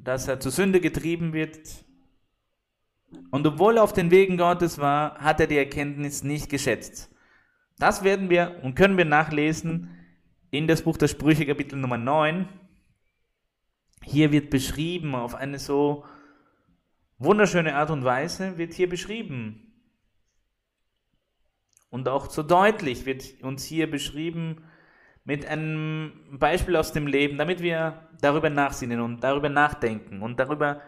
dass 0.09 0.27
er 0.27 0.40
zur 0.40 0.53
Sünde 0.53 0.81
getrieben 0.81 1.35
wird. 1.35 1.85
Und 3.31 3.47
obwohl 3.47 3.77
er 3.77 3.83
auf 3.83 3.92
den 3.92 4.11
Wegen 4.11 4.38
Gottes 4.38 4.79
war, 4.79 5.18
hat 5.18 5.38
er 5.38 5.47
die 5.47 5.59
Erkenntnis 5.59 6.25
nicht 6.25 6.49
geschätzt. 6.49 7.14
Das 7.79 8.03
werden 8.05 8.31
wir 8.31 8.61
und 8.62 8.75
können 8.75 8.97
wir 8.97 9.05
nachlesen 9.05 9.90
in 10.51 10.66
das 10.66 10.81
Buch 10.81 10.97
der 10.97 11.09
Sprüche 11.09 11.44
Kapitel 11.44 11.79
Nummer 11.79 11.99
9. 11.99 12.49
Hier 14.03 14.33
wird 14.33 14.49
beschrieben 14.49 15.14
auf 15.14 15.35
eine 15.35 15.59
so 15.59 16.07
wunderschöne 17.18 17.75
Art 17.75 17.90
und 17.90 18.03
Weise, 18.03 18.57
wird 18.57 18.73
hier 18.73 18.88
beschrieben. 18.88 19.75
Und 21.90 22.09
auch 22.09 22.31
so 22.31 22.42
deutlich 22.42 23.05
wird 23.05 23.42
uns 23.42 23.62
hier 23.62 23.90
beschrieben 23.90 24.64
mit 25.28 25.44
einem 25.44 26.38
Beispiel 26.38 26.74
aus 26.74 26.92
dem 26.92 27.06
Leben, 27.06 27.36
damit 27.36 27.60
wir 27.60 28.08
darüber 28.22 28.48
nachsinnen 28.48 29.02
und 29.02 29.22
darüber 29.22 29.50
nachdenken 29.50 30.22
und 30.22 30.40
darüber 30.40 30.80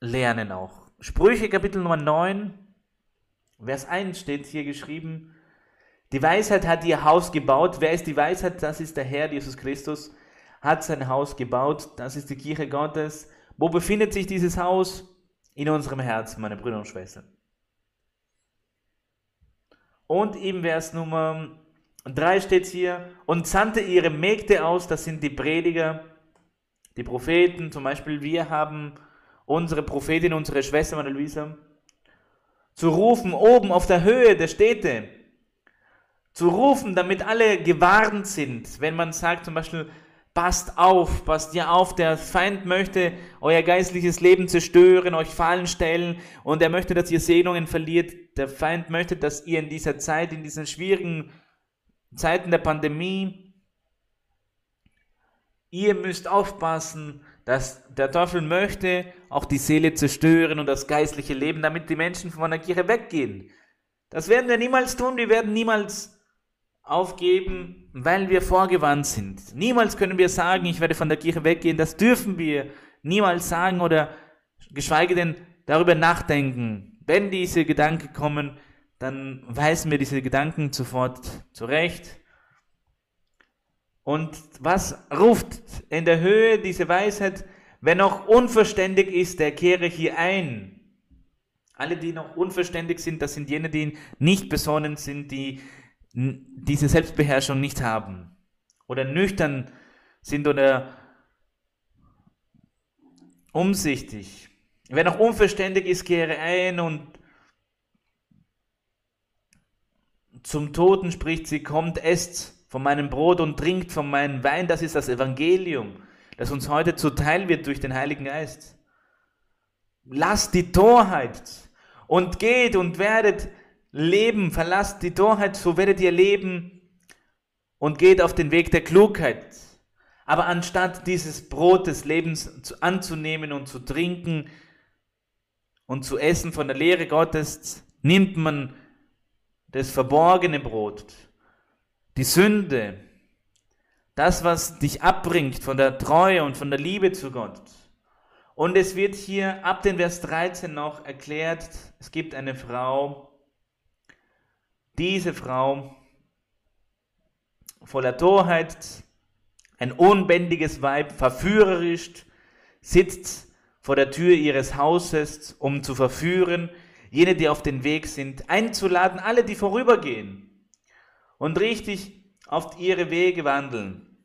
lernen 0.00 0.52
auch. 0.52 0.90
Sprüche 1.00 1.50
Kapitel 1.50 1.82
Nummer 1.82 1.98
9, 1.98 2.54
Vers 3.62 3.86
1 3.86 4.18
steht 4.18 4.46
hier 4.46 4.64
geschrieben, 4.64 5.34
die 6.12 6.22
Weisheit 6.22 6.66
hat 6.66 6.82
ihr 6.86 7.04
Haus 7.04 7.30
gebaut. 7.30 7.76
Wer 7.80 7.92
ist 7.92 8.06
die 8.06 8.16
Weisheit? 8.16 8.62
Das 8.62 8.80
ist 8.80 8.96
der 8.96 9.04
Herr 9.04 9.30
Jesus 9.30 9.58
Christus, 9.58 10.16
hat 10.62 10.82
sein 10.82 11.06
Haus 11.06 11.36
gebaut. 11.36 11.90
Das 11.98 12.16
ist 12.16 12.30
die 12.30 12.36
Kirche 12.36 12.66
Gottes. 12.70 13.28
Wo 13.58 13.68
befindet 13.68 14.14
sich 14.14 14.26
dieses 14.26 14.56
Haus? 14.56 15.14
In 15.52 15.68
unserem 15.68 16.00
Herzen, 16.00 16.40
meine 16.40 16.56
Brüder 16.56 16.78
und 16.78 16.88
Schwestern. 16.88 17.24
Und 20.06 20.36
im 20.36 20.62
Vers 20.62 20.94
Nummer 20.94 21.65
3 22.14 22.40
steht 22.40 22.66
hier, 22.66 23.08
und 23.26 23.46
sandte 23.46 23.80
ihre 23.80 24.10
Mägde 24.10 24.64
aus, 24.64 24.86
das 24.86 25.04
sind 25.04 25.22
die 25.22 25.30
Prediger, 25.30 26.04
die 26.96 27.02
Propheten, 27.02 27.72
zum 27.72 27.84
Beispiel 27.84 28.22
wir 28.22 28.48
haben 28.48 28.94
unsere 29.44 29.82
Prophetin, 29.82 30.32
unsere 30.32 30.62
Schwester 30.62 30.96
Maria 30.96 31.12
Luisa, 31.12 31.56
zu 32.74 32.90
rufen 32.90 33.32
oben 33.32 33.72
auf 33.72 33.86
der 33.86 34.04
Höhe 34.04 34.36
der 34.36 34.48
Städte, 34.48 35.08
zu 36.32 36.48
rufen, 36.48 36.94
damit 36.94 37.26
alle 37.26 37.62
gewarnt 37.62 38.26
sind, 38.26 38.80
wenn 38.80 38.94
man 38.94 39.12
sagt 39.12 39.46
zum 39.46 39.54
Beispiel, 39.54 39.88
passt 40.34 40.76
auf, 40.76 41.24
passt 41.24 41.54
ja 41.54 41.70
auf, 41.70 41.94
der 41.94 42.18
Feind 42.18 42.66
möchte 42.66 43.14
euer 43.40 43.62
geistliches 43.62 44.20
Leben 44.20 44.48
zerstören, 44.48 45.14
euch 45.14 45.28
fallen 45.28 45.66
stellen 45.66 46.18
und 46.44 46.60
er 46.60 46.68
möchte, 46.68 46.92
dass 46.92 47.10
ihr 47.10 47.20
Segnungen 47.20 47.66
verliert. 47.66 48.12
Der 48.36 48.46
Feind 48.46 48.90
möchte, 48.90 49.16
dass 49.16 49.46
ihr 49.46 49.58
in 49.58 49.70
dieser 49.70 49.98
Zeit, 49.98 50.34
in 50.34 50.42
diesen 50.42 50.66
schwierigen 50.66 51.32
Zeiten 52.16 52.50
der 52.50 52.58
Pandemie, 52.58 53.54
ihr 55.70 55.94
müsst 55.94 56.28
aufpassen, 56.28 57.20
dass 57.44 57.82
der 57.94 58.10
Teufel 58.10 58.40
möchte 58.40 59.04
auch 59.28 59.44
die 59.44 59.58
Seele 59.58 59.94
zerstören 59.94 60.58
und 60.58 60.66
das 60.66 60.86
geistliche 60.86 61.34
Leben, 61.34 61.62
damit 61.62 61.88
die 61.88 61.96
Menschen 61.96 62.30
von 62.30 62.50
der 62.50 62.60
Kirche 62.60 62.88
weggehen. 62.88 63.50
Das 64.10 64.28
werden 64.28 64.48
wir 64.48 64.58
niemals 64.58 64.96
tun, 64.96 65.16
wir 65.16 65.28
werden 65.28 65.52
niemals 65.52 66.18
aufgeben, 66.82 67.90
weil 67.92 68.28
wir 68.28 68.42
vorgewandt 68.42 69.06
sind. 69.06 69.54
Niemals 69.54 69.96
können 69.96 70.18
wir 70.18 70.28
sagen, 70.28 70.66
ich 70.66 70.80
werde 70.80 70.94
von 70.94 71.08
der 71.08 71.18
Kirche 71.18 71.42
weggehen. 71.42 71.76
Das 71.76 71.96
dürfen 71.96 72.38
wir 72.38 72.70
niemals 73.02 73.48
sagen 73.48 73.80
oder 73.80 74.10
geschweige 74.70 75.14
denn 75.14 75.34
darüber 75.66 75.94
nachdenken. 75.94 76.98
Wenn 77.04 77.30
diese 77.30 77.64
Gedanken 77.64 78.12
kommen, 78.12 78.58
dann 78.98 79.44
weisen 79.48 79.90
wir 79.90 79.98
diese 79.98 80.22
Gedanken 80.22 80.72
sofort 80.72 81.20
zurecht. 81.52 82.20
Und 84.02 84.38
was 84.60 84.98
ruft 85.12 85.60
in 85.90 86.04
der 86.04 86.20
Höhe 86.20 86.58
diese 86.58 86.88
Weisheit? 86.88 87.44
Wer 87.80 87.94
noch 87.94 88.26
unverständig 88.26 89.08
ist, 89.08 89.40
der 89.40 89.52
kehre 89.52 89.86
hier 89.86 90.16
ein. 90.16 90.80
Alle, 91.74 91.96
die 91.96 92.12
noch 92.12 92.36
unverständig 92.36 93.00
sind, 93.00 93.20
das 93.20 93.34
sind 93.34 93.50
jene, 93.50 93.68
die 93.68 93.98
nicht 94.18 94.48
besonnen 94.48 94.96
sind, 94.96 95.30
die 95.30 95.60
diese 96.12 96.88
Selbstbeherrschung 96.88 97.60
nicht 97.60 97.82
haben 97.82 98.34
oder 98.86 99.04
nüchtern 99.04 99.70
sind 100.22 100.48
oder 100.48 100.96
umsichtig. 103.52 104.48
Wer 104.88 105.04
noch 105.04 105.18
unverständig 105.18 105.84
ist, 105.86 106.04
kehre 106.04 106.38
ein 106.38 106.80
und 106.80 107.18
zum 110.46 110.72
Toten 110.72 111.10
spricht 111.10 111.48
sie, 111.48 111.64
kommt, 111.64 111.98
esst 112.04 112.54
von 112.68 112.80
meinem 112.80 113.10
Brot 113.10 113.40
und 113.40 113.56
trinkt 113.56 113.90
von 113.90 114.08
meinem 114.08 114.44
Wein. 114.44 114.68
Das 114.68 114.80
ist 114.80 114.94
das 114.94 115.08
Evangelium, 115.08 115.96
das 116.36 116.52
uns 116.52 116.68
heute 116.68 116.94
zuteil 116.94 117.48
wird 117.48 117.66
durch 117.66 117.80
den 117.80 117.92
Heiligen 117.92 118.26
Geist. 118.26 118.78
Lasst 120.04 120.54
die 120.54 120.70
Torheit 120.70 121.42
und 122.06 122.38
geht 122.38 122.76
und 122.76 122.98
werdet 122.98 123.48
Leben, 123.90 124.52
verlasst 124.52 125.02
die 125.02 125.10
Torheit, 125.10 125.56
so 125.56 125.76
werdet 125.76 125.98
ihr 125.98 126.12
leben 126.12 126.80
und 127.78 127.98
geht 127.98 128.22
auf 128.22 128.32
den 128.32 128.52
Weg 128.52 128.70
der 128.70 128.84
Klugheit. 128.84 129.56
Aber 130.26 130.46
anstatt 130.46 131.08
dieses 131.08 131.48
Brot 131.48 131.88
des 131.88 132.04
Lebens 132.04 132.72
anzunehmen 132.80 133.50
und 133.50 133.66
zu 133.66 133.80
trinken 133.80 134.48
und 135.86 136.04
zu 136.04 136.18
essen 136.18 136.52
von 136.52 136.68
der 136.68 136.76
Lehre 136.76 137.08
Gottes, 137.08 137.84
nimmt 138.02 138.36
man 138.36 138.76
das 139.68 139.90
verborgene 139.90 140.60
Brot, 140.60 141.04
die 142.16 142.24
Sünde, 142.24 143.00
das, 144.14 144.44
was 144.44 144.78
dich 144.78 145.02
abbringt 145.02 145.62
von 145.62 145.76
der 145.76 145.98
Treue 145.98 146.42
und 146.44 146.56
von 146.56 146.70
der 146.70 146.80
Liebe 146.80 147.12
zu 147.12 147.30
Gott. 147.30 147.62
Und 148.54 148.76
es 148.76 148.96
wird 148.96 149.14
hier 149.14 149.64
ab 149.64 149.82
den 149.82 149.98
Vers 149.98 150.22
13 150.22 150.72
noch 150.72 151.04
erklärt, 151.04 151.68
es 151.98 152.10
gibt 152.10 152.34
eine 152.34 152.54
Frau, 152.54 153.30
diese 154.96 155.34
Frau 155.34 155.94
voller 157.84 158.16
Torheit, 158.16 158.78
ein 159.78 159.92
unbändiges 159.92 160.80
Weib, 160.80 161.12
verführerisch, 161.12 162.24
sitzt 162.80 163.52
vor 163.80 163.94
der 163.94 164.10
Tür 164.10 164.34
ihres 164.34 164.76
Hauses, 164.76 165.54
um 165.58 165.82
zu 165.82 165.94
verführen, 165.94 166.70
jene, 167.10 167.34
die 167.34 167.48
auf 167.48 167.62
den 167.62 167.84
Weg 167.84 168.06
sind, 168.06 168.48
einzuladen, 168.48 169.18
alle, 169.18 169.44
die 169.44 169.54
vorübergehen 169.54 170.50
und 171.38 171.58
richtig 171.60 172.24
auf 172.46 172.78
ihre 172.78 173.10
Wege 173.10 173.44
wandeln. 173.44 174.18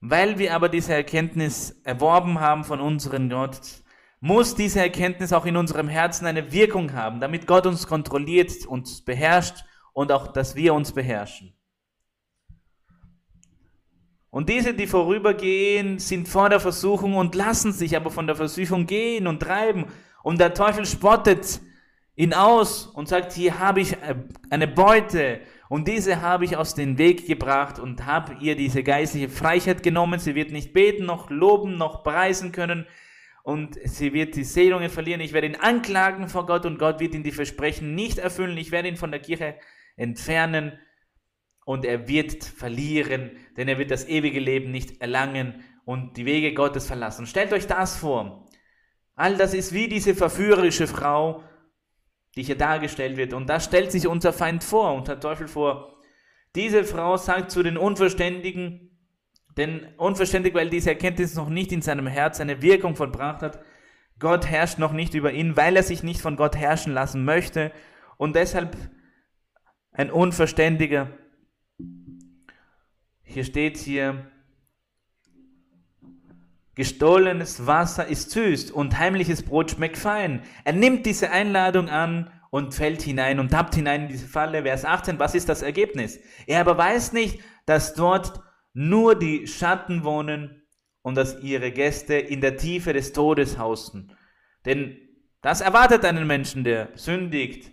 Weil 0.00 0.38
wir 0.38 0.54
aber 0.54 0.68
diese 0.68 0.94
Erkenntnis 0.94 1.80
erworben 1.84 2.40
haben 2.40 2.64
von 2.64 2.80
unserem 2.80 3.30
Gott, 3.30 3.82
muss 4.20 4.54
diese 4.54 4.80
Erkenntnis 4.80 5.32
auch 5.32 5.46
in 5.46 5.56
unserem 5.56 5.88
Herzen 5.88 6.26
eine 6.26 6.52
Wirkung 6.52 6.92
haben, 6.92 7.20
damit 7.20 7.46
Gott 7.46 7.66
uns 7.66 7.86
kontrolliert, 7.86 8.66
uns 8.66 9.04
beherrscht 9.04 9.64
und 9.92 10.12
auch, 10.12 10.28
dass 10.28 10.54
wir 10.54 10.74
uns 10.74 10.92
beherrschen. 10.92 11.54
Und 14.30 14.48
diese, 14.48 14.74
die 14.74 14.88
vorübergehen, 14.88 16.00
sind 16.00 16.28
vor 16.28 16.48
der 16.48 16.58
Versuchung 16.58 17.14
und 17.14 17.36
lassen 17.36 17.72
sich 17.72 17.96
aber 17.96 18.10
von 18.10 18.26
der 18.26 18.34
Versuchung 18.34 18.86
gehen 18.86 19.28
und 19.28 19.40
treiben. 19.40 19.86
Und 20.24 20.40
der 20.40 20.54
Teufel 20.54 20.86
spottet 20.86 21.60
ihn 22.16 22.32
aus 22.32 22.86
und 22.86 23.08
sagt, 23.08 23.32
hier 23.32 23.58
habe 23.58 23.80
ich 23.80 23.94
äh, 23.94 24.16
eine 24.50 24.68
Beute 24.68 25.40
und 25.68 25.88
diese 25.88 26.20
habe 26.20 26.44
ich 26.44 26.56
aus 26.56 26.74
dem 26.74 26.98
Weg 26.98 27.26
gebracht 27.26 27.78
und 27.78 28.06
habe 28.06 28.36
ihr 28.40 28.54
diese 28.56 28.82
geistliche 28.82 29.28
Freiheit 29.28 29.82
genommen. 29.82 30.20
Sie 30.20 30.34
wird 30.34 30.52
nicht 30.52 30.72
beten, 30.72 31.06
noch 31.06 31.30
loben, 31.30 31.76
noch 31.76 32.04
preisen 32.04 32.52
können 32.52 32.86
und 33.42 33.78
sie 33.84 34.12
wird 34.12 34.36
die 34.36 34.44
Segnungen 34.44 34.90
verlieren. 34.90 35.20
Ich 35.20 35.32
werde 35.32 35.48
ihn 35.48 35.56
anklagen 35.56 36.28
vor 36.28 36.46
Gott 36.46 36.64
und 36.66 36.78
Gott 36.78 37.00
wird 37.00 37.14
ihn 37.14 37.24
die 37.24 37.32
Versprechen 37.32 37.94
nicht 37.94 38.18
erfüllen. 38.18 38.56
Ich 38.56 38.70
werde 38.70 38.88
ihn 38.88 38.96
von 38.96 39.10
der 39.10 39.20
Kirche 39.20 39.56
entfernen 39.96 40.78
und 41.64 41.84
er 41.84 42.08
wird 42.08 42.44
verlieren, 42.44 43.32
denn 43.56 43.68
er 43.68 43.78
wird 43.78 43.90
das 43.90 44.06
ewige 44.06 44.40
Leben 44.40 44.70
nicht 44.70 45.00
erlangen 45.00 45.64
und 45.84 46.16
die 46.16 46.26
Wege 46.26 46.54
Gottes 46.54 46.86
verlassen. 46.86 47.26
Stellt 47.26 47.52
euch 47.52 47.66
das 47.66 47.96
vor. 47.96 48.46
All 49.16 49.36
das 49.36 49.54
ist 49.54 49.72
wie 49.72 49.88
diese 49.88 50.14
verführerische 50.14 50.86
Frau, 50.86 51.42
die 52.36 52.42
hier 52.42 52.56
dargestellt 52.56 53.16
wird. 53.16 53.32
Und 53.32 53.48
da 53.48 53.60
stellt 53.60 53.92
sich 53.92 54.06
unser 54.06 54.32
Feind 54.32 54.64
vor, 54.64 54.94
unser 54.94 55.20
Teufel 55.20 55.48
vor. 55.48 55.96
Diese 56.54 56.84
Frau 56.84 57.16
sagt 57.16 57.50
zu 57.50 57.62
den 57.62 57.76
Unverständigen, 57.76 58.90
denn 59.56 59.86
unverständig, 59.96 60.54
weil 60.54 60.70
diese 60.70 60.90
Erkenntnis 60.90 61.34
noch 61.34 61.48
nicht 61.48 61.72
in 61.72 61.82
seinem 61.82 62.06
Herz 62.06 62.40
eine 62.40 62.60
Wirkung 62.62 62.96
vollbracht 62.96 63.42
hat, 63.42 63.60
Gott 64.18 64.46
herrscht 64.46 64.78
noch 64.78 64.92
nicht 64.92 65.14
über 65.14 65.32
ihn, 65.32 65.56
weil 65.56 65.76
er 65.76 65.82
sich 65.82 66.02
nicht 66.02 66.20
von 66.20 66.36
Gott 66.36 66.56
herrschen 66.56 66.92
lassen 66.92 67.24
möchte. 67.24 67.72
Und 68.16 68.36
deshalb 68.36 68.76
ein 69.92 70.10
Unverständiger. 70.10 71.10
Hier 73.22 73.44
steht 73.44 73.76
hier, 73.76 74.30
gestohlenes 76.74 77.66
Wasser 77.66 78.06
ist 78.06 78.30
süß 78.30 78.70
und 78.70 78.98
heimliches 78.98 79.42
Brot 79.42 79.72
schmeckt 79.72 79.96
fein. 79.96 80.42
Er 80.64 80.72
nimmt 80.72 81.06
diese 81.06 81.30
Einladung 81.30 81.88
an 81.88 82.30
und 82.50 82.74
fällt 82.74 83.02
hinein 83.02 83.40
und 83.40 83.50
tappt 83.50 83.74
hinein 83.74 84.02
in 84.02 84.08
diese 84.08 84.28
Falle. 84.28 84.62
Vers 84.62 84.84
18, 84.84 85.18
was 85.18 85.34
ist 85.34 85.48
das 85.48 85.62
Ergebnis? 85.62 86.20
Er 86.46 86.60
aber 86.60 86.78
weiß 86.78 87.12
nicht, 87.12 87.40
dass 87.66 87.94
dort 87.94 88.40
nur 88.72 89.18
die 89.18 89.46
Schatten 89.46 90.04
wohnen 90.04 90.62
und 91.02 91.16
dass 91.16 91.40
ihre 91.42 91.70
Gäste 91.70 92.14
in 92.14 92.40
der 92.40 92.56
Tiefe 92.56 92.92
des 92.92 93.12
Todes 93.12 93.58
hausten. 93.58 94.12
Denn 94.64 94.96
das 95.42 95.60
erwartet 95.60 96.04
einen 96.04 96.26
Menschen, 96.26 96.64
der 96.64 96.88
sündigt. 96.94 97.70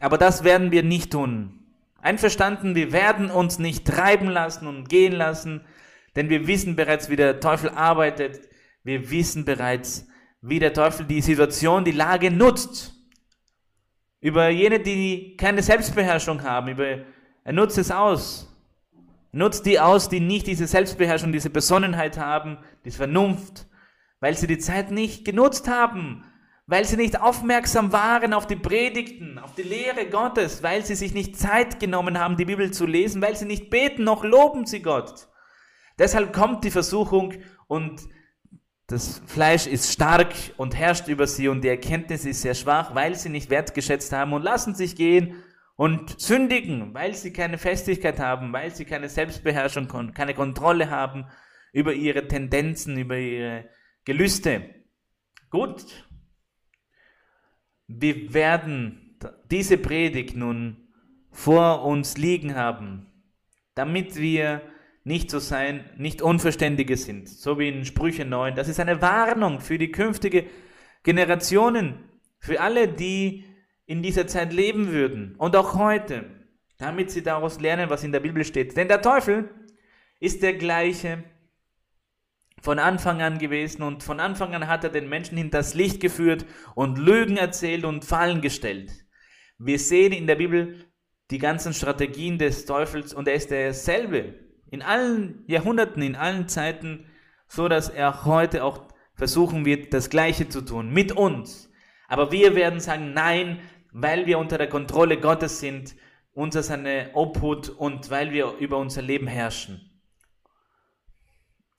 Aber 0.00 0.16
das 0.18 0.44
werden 0.44 0.72
wir 0.72 0.82
nicht 0.82 1.12
tun. 1.12 1.60
Einverstanden, 2.00 2.74
wir 2.74 2.92
werden 2.92 3.30
uns 3.30 3.58
nicht 3.58 3.86
treiben 3.86 4.28
lassen 4.28 4.66
und 4.66 4.88
gehen 4.88 5.12
lassen, 5.12 5.64
denn 6.16 6.28
wir 6.28 6.46
wissen 6.46 6.76
bereits, 6.76 7.08
wie 7.10 7.16
der 7.16 7.40
Teufel 7.40 7.70
arbeitet. 7.70 8.48
Wir 8.82 9.10
wissen 9.10 9.44
bereits, 9.44 10.06
wie 10.40 10.58
der 10.58 10.72
Teufel 10.72 11.06
die 11.06 11.20
Situation, 11.20 11.84
die 11.84 11.92
Lage 11.92 12.30
nutzt. 12.30 12.92
Über 14.20 14.48
jene, 14.48 14.80
die 14.80 15.36
keine 15.36 15.62
Selbstbeherrschung 15.62 16.42
haben, 16.42 16.68
über, 16.68 16.98
er 17.44 17.52
nutzt 17.52 17.78
es 17.78 17.90
aus. 17.90 18.50
Nutzt 19.32 19.66
die 19.66 19.80
aus, 19.80 20.08
die 20.08 20.20
nicht 20.20 20.46
diese 20.46 20.66
Selbstbeherrschung, 20.66 21.32
diese 21.32 21.50
Besonnenheit 21.50 22.18
haben, 22.18 22.58
diese 22.84 22.98
Vernunft, 22.98 23.66
weil 24.20 24.36
sie 24.36 24.46
die 24.46 24.58
Zeit 24.58 24.90
nicht 24.90 25.24
genutzt 25.24 25.68
haben, 25.68 26.24
weil 26.66 26.84
sie 26.84 26.96
nicht 26.96 27.20
aufmerksam 27.20 27.92
waren 27.92 28.32
auf 28.32 28.46
die 28.46 28.56
Predigten, 28.56 29.38
auf 29.38 29.54
die 29.54 29.62
Lehre 29.62 30.06
Gottes, 30.06 30.62
weil 30.62 30.84
sie 30.84 30.94
sich 30.94 31.12
nicht 31.12 31.36
Zeit 31.36 31.80
genommen 31.80 32.18
haben, 32.18 32.36
die 32.36 32.46
Bibel 32.46 32.70
zu 32.70 32.86
lesen, 32.86 33.20
weil 33.20 33.36
sie 33.36 33.44
nicht 33.44 33.70
beten, 33.70 34.04
noch 34.04 34.24
loben 34.24 34.66
sie 34.66 34.80
Gott. 34.80 35.28
Deshalb 35.98 36.32
kommt 36.32 36.64
die 36.64 36.70
Versuchung 36.70 37.34
und 37.66 38.02
das 38.86 39.22
Fleisch 39.26 39.66
ist 39.66 39.92
stark 39.92 40.34
und 40.56 40.76
herrscht 40.76 41.08
über 41.08 41.26
sie 41.26 41.48
und 41.48 41.62
die 41.62 41.68
Erkenntnis 41.68 42.24
ist 42.24 42.42
sehr 42.42 42.54
schwach, 42.54 42.94
weil 42.94 43.14
sie 43.14 43.30
nicht 43.30 43.48
wertgeschätzt 43.48 44.12
haben 44.12 44.32
und 44.34 44.42
lassen 44.42 44.74
sich 44.74 44.94
gehen 44.94 45.42
und 45.76 46.20
sündigen, 46.20 46.92
weil 46.92 47.14
sie 47.14 47.32
keine 47.32 47.58
Festigkeit 47.58 48.20
haben, 48.20 48.52
weil 48.52 48.74
sie 48.74 48.84
keine 48.84 49.08
Selbstbeherrschung, 49.08 49.88
keine 50.12 50.34
Kontrolle 50.34 50.90
haben 50.90 51.26
über 51.72 51.94
ihre 51.94 52.28
Tendenzen, 52.28 52.98
über 52.98 53.16
ihre 53.16 53.68
Gelüste. 54.04 54.68
Gut, 55.50 55.84
wir 57.86 58.34
werden 58.34 59.18
diese 59.50 59.78
Predigt 59.78 60.36
nun 60.36 60.88
vor 61.30 61.84
uns 61.84 62.16
liegen 62.16 62.54
haben, 62.54 63.06
damit 63.74 64.16
wir 64.16 64.62
nicht 65.04 65.30
so 65.30 65.38
sein, 65.38 65.84
nicht 65.96 66.22
Unverständige 66.22 66.96
sind, 66.96 67.28
so 67.28 67.58
wie 67.58 67.68
in 67.68 67.84
Sprüche 67.84 68.24
9. 68.24 68.54
Das 68.54 68.68
ist 68.68 68.80
eine 68.80 69.02
Warnung 69.02 69.60
für 69.60 69.78
die 69.78 69.92
künftige 69.92 70.46
Generationen, 71.02 72.08
für 72.38 72.60
alle, 72.60 72.88
die 72.88 73.44
in 73.86 74.02
dieser 74.02 74.26
Zeit 74.26 74.52
leben 74.52 74.90
würden 74.90 75.34
und 75.36 75.54
auch 75.56 75.74
heute, 75.74 76.24
damit 76.78 77.10
sie 77.10 77.22
daraus 77.22 77.60
lernen, 77.60 77.90
was 77.90 78.02
in 78.02 78.12
der 78.12 78.20
Bibel 78.20 78.44
steht. 78.44 78.76
Denn 78.76 78.88
der 78.88 79.02
Teufel 79.02 79.50
ist 80.20 80.42
der 80.42 80.54
gleiche 80.54 81.22
von 82.62 82.78
Anfang 82.78 83.20
an 83.20 83.38
gewesen 83.38 83.82
und 83.82 84.02
von 84.02 84.20
Anfang 84.20 84.54
an 84.54 84.68
hat 84.68 84.84
er 84.84 84.90
den 84.90 85.10
Menschen 85.10 85.36
hinters 85.36 85.74
Licht 85.74 86.00
geführt 86.00 86.46
und 86.74 86.98
Lügen 86.98 87.36
erzählt 87.36 87.84
und 87.84 88.06
Fallen 88.06 88.40
gestellt. 88.40 88.90
Wir 89.58 89.78
sehen 89.78 90.14
in 90.14 90.26
der 90.26 90.36
Bibel 90.36 90.86
die 91.30 91.38
ganzen 91.38 91.74
Strategien 91.74 92.38
des 92.38 92.64
Teufels 92.64 93.12
und 93.12 93.28
er 93.28 93.34
ist 93.34 93.50
derselbe 93.50 94.43
in 94.74 94.82
allen 94.82 95.44
Jahrhunderten, 95.46 96.02
in 96.02 96.16
allen 96.16 96.48
Zeiten, 96.48 97.06
so 97.46 97.68
dass 97.68 97.88
er 97.88 98.24
heute 98.24 98.64
auch 98.64 98.88
versuchen 99.14 99.64
wird, 99.64 99.94
das 99.94 100.10
Gleiche 100.10 100.48
zu 100.48 100.62
tun 100.62 100.92
mit 100.92 101.12
uns. 101.12 101.70
Aber 102.08 102.32
wir 102.32 102.56
werden 102.56 102.80
sagen, 102.80 103.12
nein, 103.14 103.60
weil 103.92 104.26
wir 104.26 104.36
unter 104.38 104.58
der 104.58 104.68
Kontrolle 104.68 105.20
Gottes 105.20 105.60
sind, 105.60 105.94
unter 106.32 106.64
seine 106.64 107.10
Obhut 107.14 107.68
und 107.68 108.10
weil 108.10 108.32
wir 108.32 108.56
über 108.58 108.78
unser 108.78 109.02
Leben 109.02 109.28
herrschen. 109.28 109.92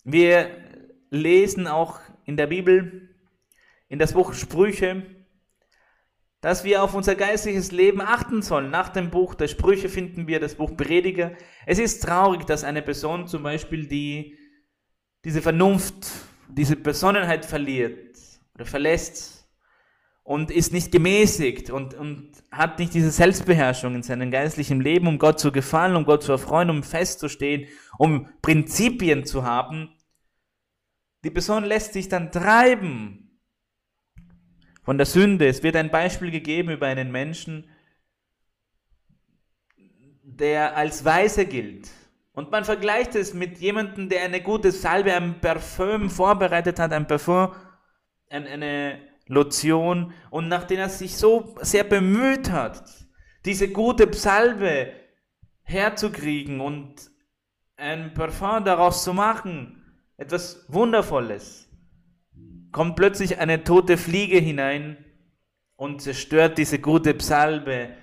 Wir 0.06 0.50
lesen 1.10 1.68
auch 1.68 2.00
in 2.24 2.38
der 2.38 2.48
Bibel, 2.48 3.10
in 3.90 4.00
das 4.00 4.14
Buch 4.14 4.34
Sprüche, 4.34 5.04
dass 6.46 6.64
wir 6.64 6.84
auf 6.84 6.94
unser 6.94 7.16
geistiges 7.16 7.72
Leben 7.72 8.02
achten 8.02 8.44
sollen. 8.44 8.70
Nach 8.70 8.90
dem 8.90 9.10
Buch 9.10 9.34
der 9.34 9.48
Sprüche 9.48 9.90
finden 9.90 10.28
wir 10.28 10.40
das 10.40 10.54
Buch 10.54 10.78
Prediger. 10.78 11.32
Es 11.66 11.80
ist 11.80 12.04
traurig, 12.04 12.46
dass 12.46 12.64
eine 12.64 12.84
Person 12.84 13.28
zum 13.28 13.42
Beispiel, 13.42 13.88
die 13.88 14.38
diese 15.24 15.42
Vernunft, 15.42 16.06
diese 16.48 16.76
Besonnenheit 16.76 17.46
verliert 17.46 18.16
oder 18.54 18.68
verlässt 18.68 19.50
und 20.22 20.52
ist 20.52 20.72
nicht 20.72 20.92
gemäßigt 20.92 21.72
und, 21.72 21.96
und 21.96 22.34
hat 22.52 22.78
nicht 22.78 22.94
diese 22.94 23.10
Selbstbeherrschung 23.10 23.96
in 23.96 24.04
seinem 24.04 24.30
geistlichen 24.30 24.82
Leben, 24.82 25.08
um 25.08 25.18
Gott 25.18 25.40
zu 25.40 25.52
gefallen, 25.52 25.96
um 25.96 26.06
Gott 26.06 26.22
zu 26.22 26.34
erfreuen, 26.34 26.70
um 26.70 26.84
festzustehen, 26.84 27.68
um 27.98 28.30
Prinzipien 28.44 29.26
zu 29.26 29.46
haben, 29.46 29.90
die 31.24 31.32
Person 31.32 31.64
lässt 31.64 31.94
sich 31.94 32.08
dann 32.08 32.32
treiben 32.32 33.25
von 34.86 34.98
der 34.98 35.08
Sünde. 35.08 35.48
Es 35.48 35.64
wird 35.64 35.76
ein 35.76 35.90
Beispiel 35.90 36.32
gegeben 36.32 36.70
über 36.70 36.86
einen 36.86 37.12
Menschen, 37.12 37.68
der 40.24 40.78
als 40.78 41.04
Weise 41.04 41.46
gilt. 41.46 41.90
Und 42.34 42.52
man 42.52 42.66
vergleicht 42.66 43.16
es 43.16 43.34
mit 43.34 43.58
jemandem, 43.58 44.10
der 44.10 44.24
eine 44.24 44.42
gute 44.42 44.72
Salbe, 44.72 45.14
ein 45.14 45.42
Parfüm 45.42 46.10
vorbereitet 46.10 46.80
hat, 46.80 46.94
ein 46.94 47.08
Parfüm, 47.08 47.50
eine 48.30 49.00
Lotion, 49.28 50.14
und 50.30 50.50
nachdem 50.50 50.80
er 50.80 50.90
sich 50.90 51.18
so 51.18 51.56
sehr 51.62 51.84
bemüht 51.84 52.52
hat, 52.52 52.84
diese 53.46 53.70
gute 53.70 54.12
Salbe 54.14 54.92
herzukriegen 55.64 56.60
und 56.60 57.10
ein 57.78 58.14
Parfum 58.14 58.64
daraus 58.64 59.04
zu 59.04 59.14
machen, 59.14 59.82
etwas 60.18 60.66
Wundervolles, 60.68 61.65
kommt 62.76 62.98
plötzlich 62.98 63.40
eine 63.40 63.64
tote 63.64 63.96
Fliege 63.96 64.38
hinein 64.38 64.98
und 65.78 66.02
zerstört 66.02 66.58
diese 66.58 66.78
gute 66.78 67.14
Psalbe 67.14 67.96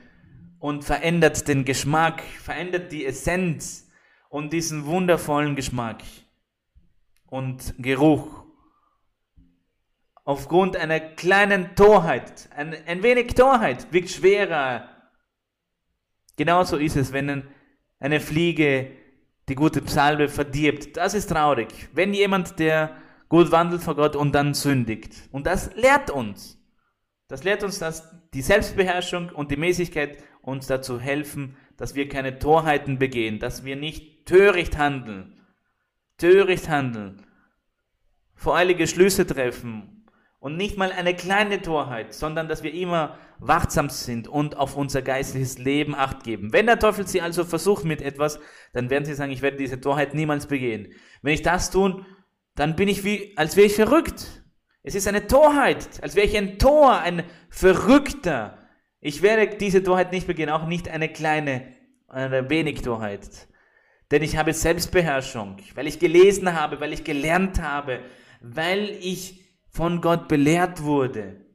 und 0.61 0.83
verändert 0.83 1.47
den 1.47 1.67
Geschmack, 1.67 2.23
verändert 2.23 2.91
die 2.91 3.05
Essenz 3.05 3.91
und 4.31 4.55
diesen 4.55 4.87
wundervollen 4.87 5.57
Geschmack 5.57 6.03
und 7.27 7.75
Geruch. 7.77 8.47
Aufgrund 10.25 10.79
einer 10.79 11.01
kleinen 11.01 11.75
Torheit, 11.75 12.49
ein, 12.57 12.75
ein 12.87 13.03
wenig 13.03 13.35
Torheit 13.35 13.93
wirkt 13.93 14.09
schwerer. 14.09 14.89
Genauso 16.39 16.79
ist 16.79 16.97
es, 16.97 17.13
wenn 17.13 17.47
eine 17.99 18.21
Fliege 18.21 18.91
die 19.51 19.55
gute 19.55 19.83
Psalme 19.83 20.31
verdirbt. 20.31 20.97
Das 20.97 21.13
ist 21.13 21.27
traurig. 21.27 21.91
Wenn 21.93 22.15
jemand, 22.15 22.59
der 22.59 23.02
gut 23.33 23.51
wandelt 23.51 23.83
vor 23.83 23.97
Gott 23.97 24.15
und 24.15 24.35
dann 24.35 24.53
sündigt. 24.53 25.15
Und 25.31 25.47
das 25.47 25.75
lehrt 25.75 26.11
uns. 26.11 26.63
Das 27.29 27.45
lehrt 27.45 27.65
uns, 27.65 27.79
dass 27.79 28.13
die 28.35 28.43
Selbstbeherrschung 28.43 29.31
und 29.31 29.51
die 29.51 29.57
Mäßigkeit 29.57 30.19
uns 30.43 30.67
dazu 30.67 31.01
helfen, 31.01 31.57
dass 31.79 31.95
wir 31.95 32.11
keine 32.11 32.39
Torheiten 32.39 32.99
begehen, 32.99 33.39
dass 33.39 33.65
wir 33.65 33.75
nicht 33.75 34.27
töricht 34.27 34.77
handeln. 34.77 35.41
Töricht 36.19 36.69
handeln. 36.69 37.25
Voreilige 38.35 38.87
Schlüsse 38.87 39.27
treffen 39.27 40.05
und 40.39 40.59
nicht 40.59 40.77
mal 40.77 40.93
eine 40.93 41.17
kleine 41.17 41.63
Torheit, 41.63 42.13
sondern 42.13 42.49
dass 42.49 42.63
wir 42.63 42.75
immer 42.75 43.17
wachsam 43.39 43.89
sind 43.89 44.29
und 44.29 44.59
auf 44.59 44.77
unser 44.77 45.01
geistliches 45.01 45.57
Leben 45.57 45.95
acht 45.95 46.23
geben. 46.23 46.53
Wenn 46.53 46.67
der 46.67 46.79
Teufel 46.79 47.07
sie 47.07 47.23
also 47.23 47.45
versucht 47.45 47.87
mit 47.87 48.03
etwas, 48.03 48.41
dann 48.75 48.91
werden 48.91 49.07
sie 49.07 49.15
sagen, 49.15 49.33
ich 49.33 49.41
werde 49.41 49.57
diese 49.57 49.81
Torheit 49.81 50.13
niemals 50.13 50.49
begehen. 50.49 50.93
Wenn 51.23 51.33
ich 51.33 51.41
das 51.41 51.71
tun, 51.71 52.05
dann 52.55 52.77
bin 52.77 52.89
ich 52.89 53.05
wie, 53.05 53.37
als 53.37 53.57
wäre 53.57 53.67
ich 53.67 53.75
verrückt. 53.75 54.43
Es 54.83 54.95
ist 54.95 55.07
eine 55.07 55.27
Torheit, 55.27 55.89
als 56.03 56.17
wäre 56.17 56.27
ich 56.27 56.37
ein 56.37 56.59
Tor, 56.59 56.99
ein 56.99 57.23
Verrückter. 57.49 58.59
Ich 59.01 59.23
werde 59.23 59.57
diese 59.57 59.83
Torheit 59.83 60.13
nicht 60.13 60.27
begehen, 60.27 60.51
auch 60.51 60.67
nicht 60.67 60.89
eine 60.89 61.09
kleine, 61.09 61.73
eine 62.09 62.51
wenig 62.51 62.83
Torheit. 62.83 63.49
Denn 64.11 64.23
ich 64.23 64.37
habe 64.37 64.53
Selbstbeherrschung, 64.53 65.57
weil 65.75 65.87
ich 65.87 65.99
gelesen 65.99 66.53
habe, 66.53 66.81
weil 66.81 66.93
ich 66.93 67.05
gelernt 67.05 67.63
habe, 67.63 68.01
weil 68.41 68.91
ich 69.01 69.41
von 69.71 70.01
Gott 70.01 70.29
belehrt 70.29 70.83
wurde, 70.83 71.47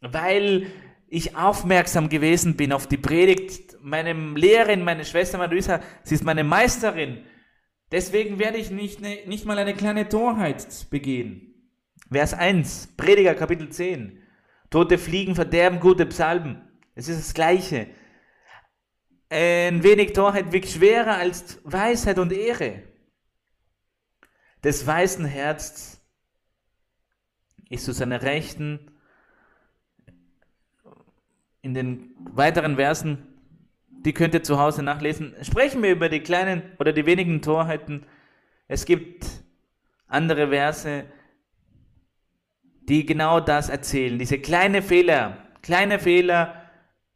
weil 0.00 0.66
ich 1.08 1.36
aufmerksam 1.36 2.08
gewesen 2.08 2.56
bin 2.56 2.72
auf 2.72 2.86
die 2.86 2.96
Predigt, 2.96 3.76
meinem 3.80 4.36
Lehrerin, 4.36 4.82
meine 4.82 5.04
Schwester 5.04 5.38
Marisa, 5.38 5.80
sie 6.02 6.16
ist 6.16 6.24
meine 6.24 6.44
Meisterin. 6.44 7.24
Deswegen 7.92 8.38
werde 8.38 8.58
ich 8.58 8.70
nicht, 8.70 9.00
ne, 9.00 9.20
nicht 9.26 9.44
mal 9.44 9.58
eine 9.58 9.74
kleine 9.74 10.08
Torheit 10.08 10.86
begehen. 10.90 11.54
Vers 12.10 12.34
1, 12.34 12.94
Prediger 12.96 13.34
Kapitel 13.34 13.68
10. 13.68 14.20
Tote 14.70 14.98
Fliegen 14.98 15.34
verderben 15.34 15.80
gute 15.80 16.06
Psalmen. 16.06 16.62
Es 16.94 17.08
ist 17.08 17.20
das 17.20 17.34
Gleiche. 17.34 17.88
Ein 19.30 19.82
wenig 19.82 20.12
Torheit 20.12 20.52
wiegt 20.52 20.68
schwerer 20.68 21.16
als 21.16 21.60
Weisheit 21.64 22.18
und 22.18 22.32
Ehre. 22.32 22.82
Des 24.62 24.86
weißen 24.86 25.24
Herzens 25.24 26.00
ist 27.68 27.84
zu 27.84 27.92
seiner 27.92 28.22
Rechten. 28.22 28.90
In 31.62 31.74
den 31.74 32.14
weiteren 32.18 32.76
Versen, 32.76 33.33
die 34.04 34.12
könnt 34.12 34.34
ihr 34.34 34.42
zu 34.42 34.58
Hause 34.58 34.82
nachlesen, 34.82 35.34
sprechen 35.42 35.82
wir 35.82 35.92
über 35.92 36.08
die 36.08 36.20
kleinen 36.20 36.62
oder 36.78 36.92
die 36.92 37.06
wenigen 37.06 37.40
Torheiten. 37.40 38.04
Es 38.68 38.84
gibt 38.84 39.26
andere 40.06 40.48
Verse, 40.48 41.04
die 42.88 43.06
genau 43.06 43.40
das 43.40 43.70
erzählen. 43.70 44.18
Diese 44.18 44.38
kleine 44.38 44.82
Fehler, 44.82 45.48
kleine 45.62 45.98
Fehler 45.98 46.70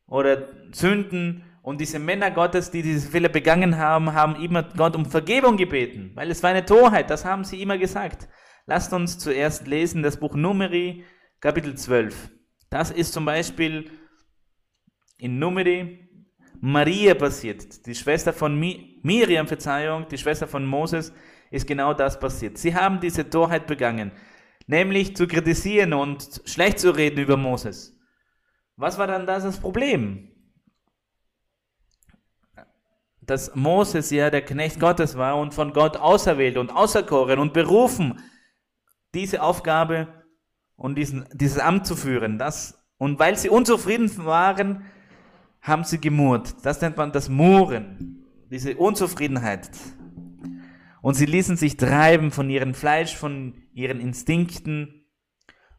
oder 0.07 0.49
Sünden 0.73 1.45
und 1.63 1.81
diese 1.81 1.99
Männer 1.99 2.31
Gottes, 2.31 2.71
die 2.71 2.83
diese 2.83 3.11
Fehler 3.11 3.29
begangen 3.29 3.77
haben, 3.77 4.15
haben 4.15 4.37
immer 4.37 4.63
Gott 4.63 4.97
um 4.97 5.05
Vergebung 5.05 5.59
gebeten, 5.59 6.13
weil 6.15 6.31
es 6.31 6.43
war 6.43 6.51
eine 6.51 6.65
Torheit, 6.65 7.11
das 7.11 7.27
haben 7.27 7.45
sie 7.45 7.61
immer 7.61 7.77
gesagt. 7.77 8.29
Lasst 8.65 8.93
uns 8.95 9.19
zuerst 9.19 9.67
lesen 9.67 10.03
das 10.03 10.19
Buch 10.19 10.35
Numeri, 10.35 11.05
Kapitel 11.41 11.75
12. 11.75 12.31
Das 12.71 12.91
ist 12.91 13.13
zum 13.13 13.27
Beispiel 13.27 13.91
in 15.19 15.39
Numeri 15.39 16.08
Maria 16.61 17.15
passiert, 17.15 17.87
die 17.87 17.95
Schwester 17.95 18.33
von 18.33 18.59
Miriam, 18.59 19.47
Verzeihung, 19.47 20.07
die 20.09 20.19
Schwester 20.19 20.49
von 20.49 20.67
Moses, 20.67 21.13
ist 21.51 21.67
genau 21.67 21.95
das 21.95 22.19
passiert. 22.19 22.59
Sie 22.59 22.75
haben 22.75 23.01
diese 23.01 23.31
Torheit 23.31 23.67
begangen, 23.67 24.13
nämlich 24.67 25.17
zu 25.17 25.27
kritisieren 25.27 25.93
und 25.93 26.43
schlecht 26.45 26.79
zu 26.79 26.91
reden 26.91 27.21
über 27.21 27.37
Moses. 27.37 27.97
Was 28.77 28.99
war 28.99 29.07
dann 29.07 29.27
das, 29.27 29.45
das 29.45 29.59
Problem? 29.59 30.31
Dass 33.21 33.55
Moses 33.55 34.11
ja 34.11 34.31
der 34.31 34.45
Knecht 34.45 34.81
Gottes 34.81 35.17
war 35.17 35.39
und 35.39 35.55
von 35.55 35.73
Gott 35.73 35.97
auserwählt 35.97 36.57
und 36.57 36.71
auserkoren 36.71 37.39
und 37.39 37.53
berufen, 37.53 38.21
diese 39.15 39.43
Aufgabe 39.43 40.09
und 40.77 40.97
diesen, 40.97 41.27
dieses 41.33 41.59
Amt 41.59 41.87
zu 41.87 41.97
führen. 41.97 42.39
Das, 42.39 42.87
und 42.99 43.19
weil 43.19 43.37
sie 43.37 43.49
unzufrieden 43.49 44.25
waren, 44.25 44.85
haben 45.61 45.85
sie 45.85 46.01
gemurrt. 46.01 46.55
Das 46.63 46.81
nennt 46.81 46.97
man 46.97 47.13
das 47.13 47.29
Murren, 47.29 48.25
diese 48.51 48.77
Unzufriedenheit. 48.77 49.71
Und 51.03 51.15
sie 51.15 51.27
ließen 51.27 51.57
sich 51.57 51.77
treiben 51.77 52.31
von 52.31 52.51
ihrem 52.51 52.75
Fleisch, 52.75 53.17
von 53.17 53.55
ihren 53.73 54.01
Instinkten, 54.01 55.07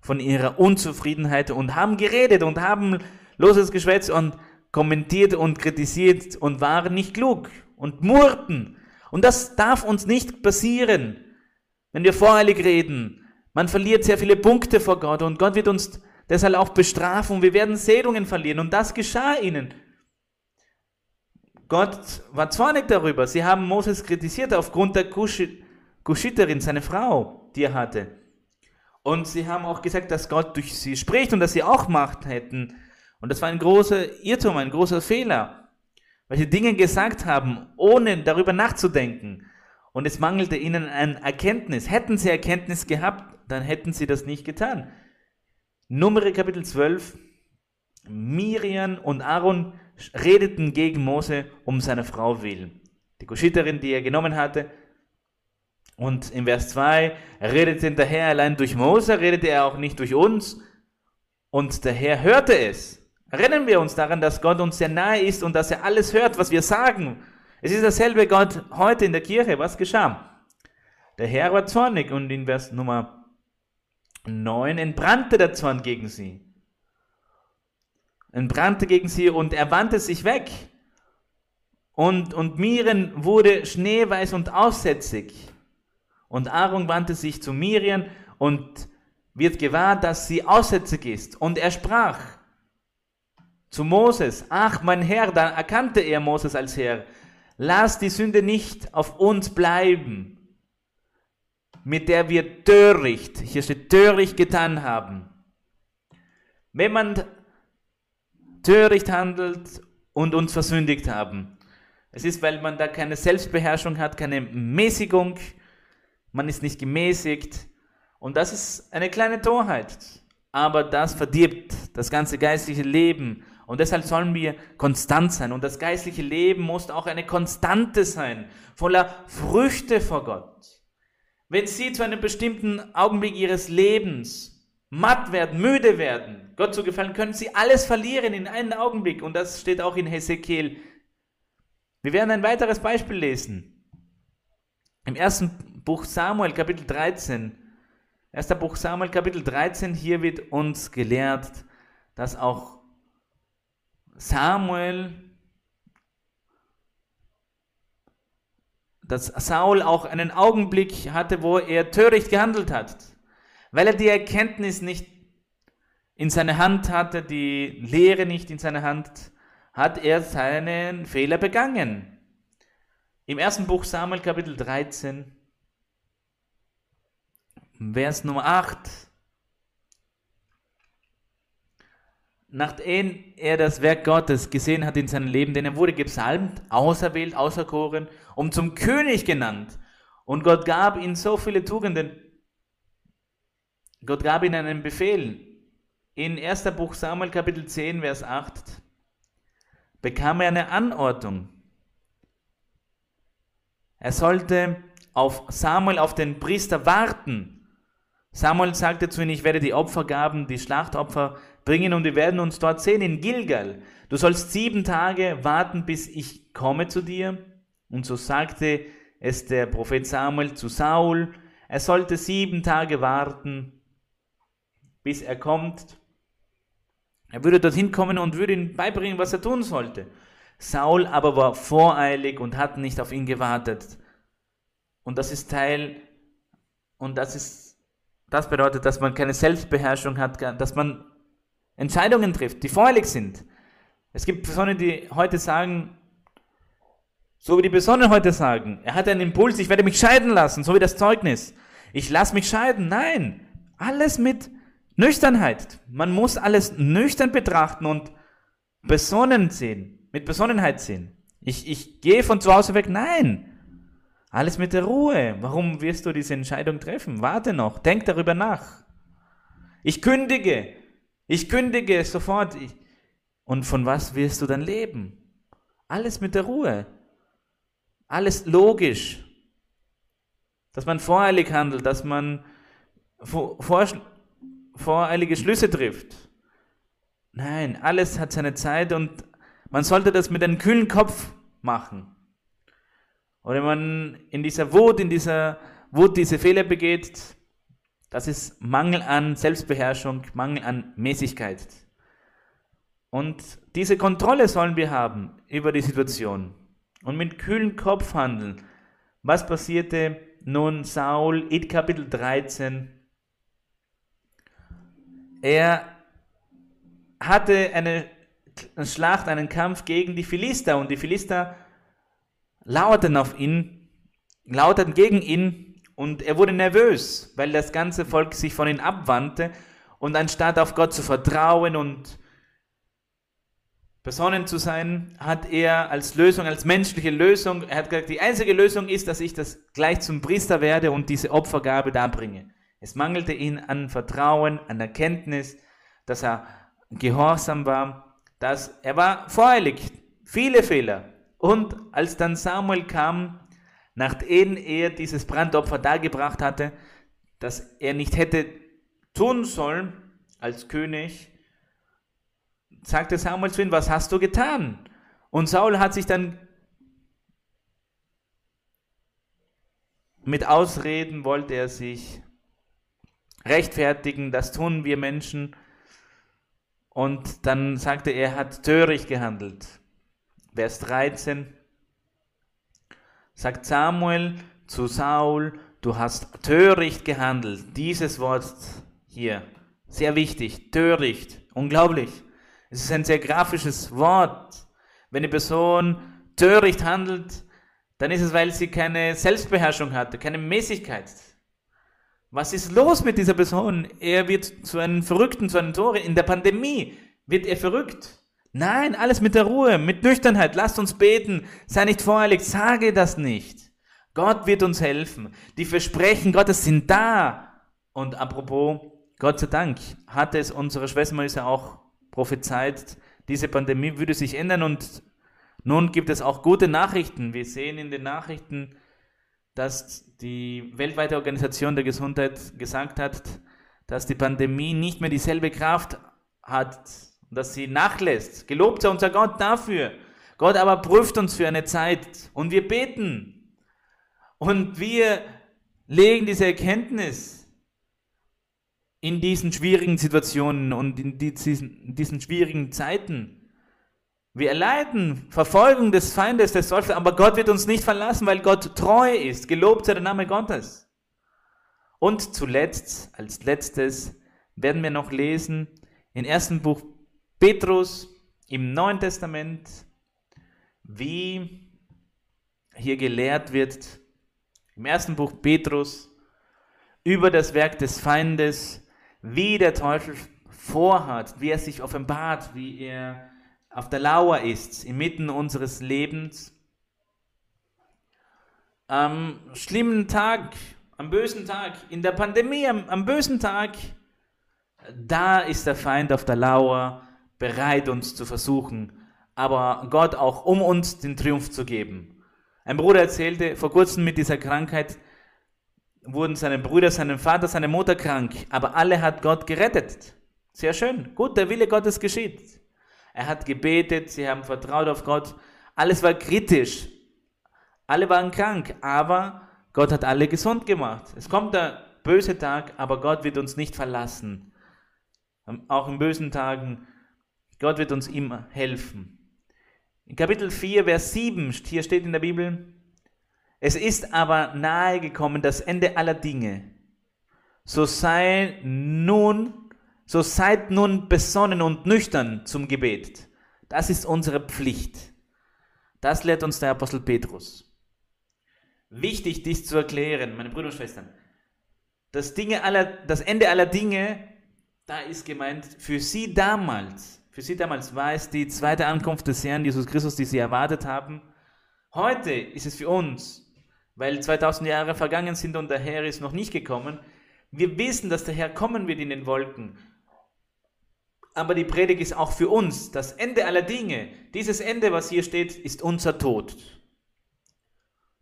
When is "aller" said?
535.98-536.14, 552.64-552.86, 553.50-553.68, 573.46-573.62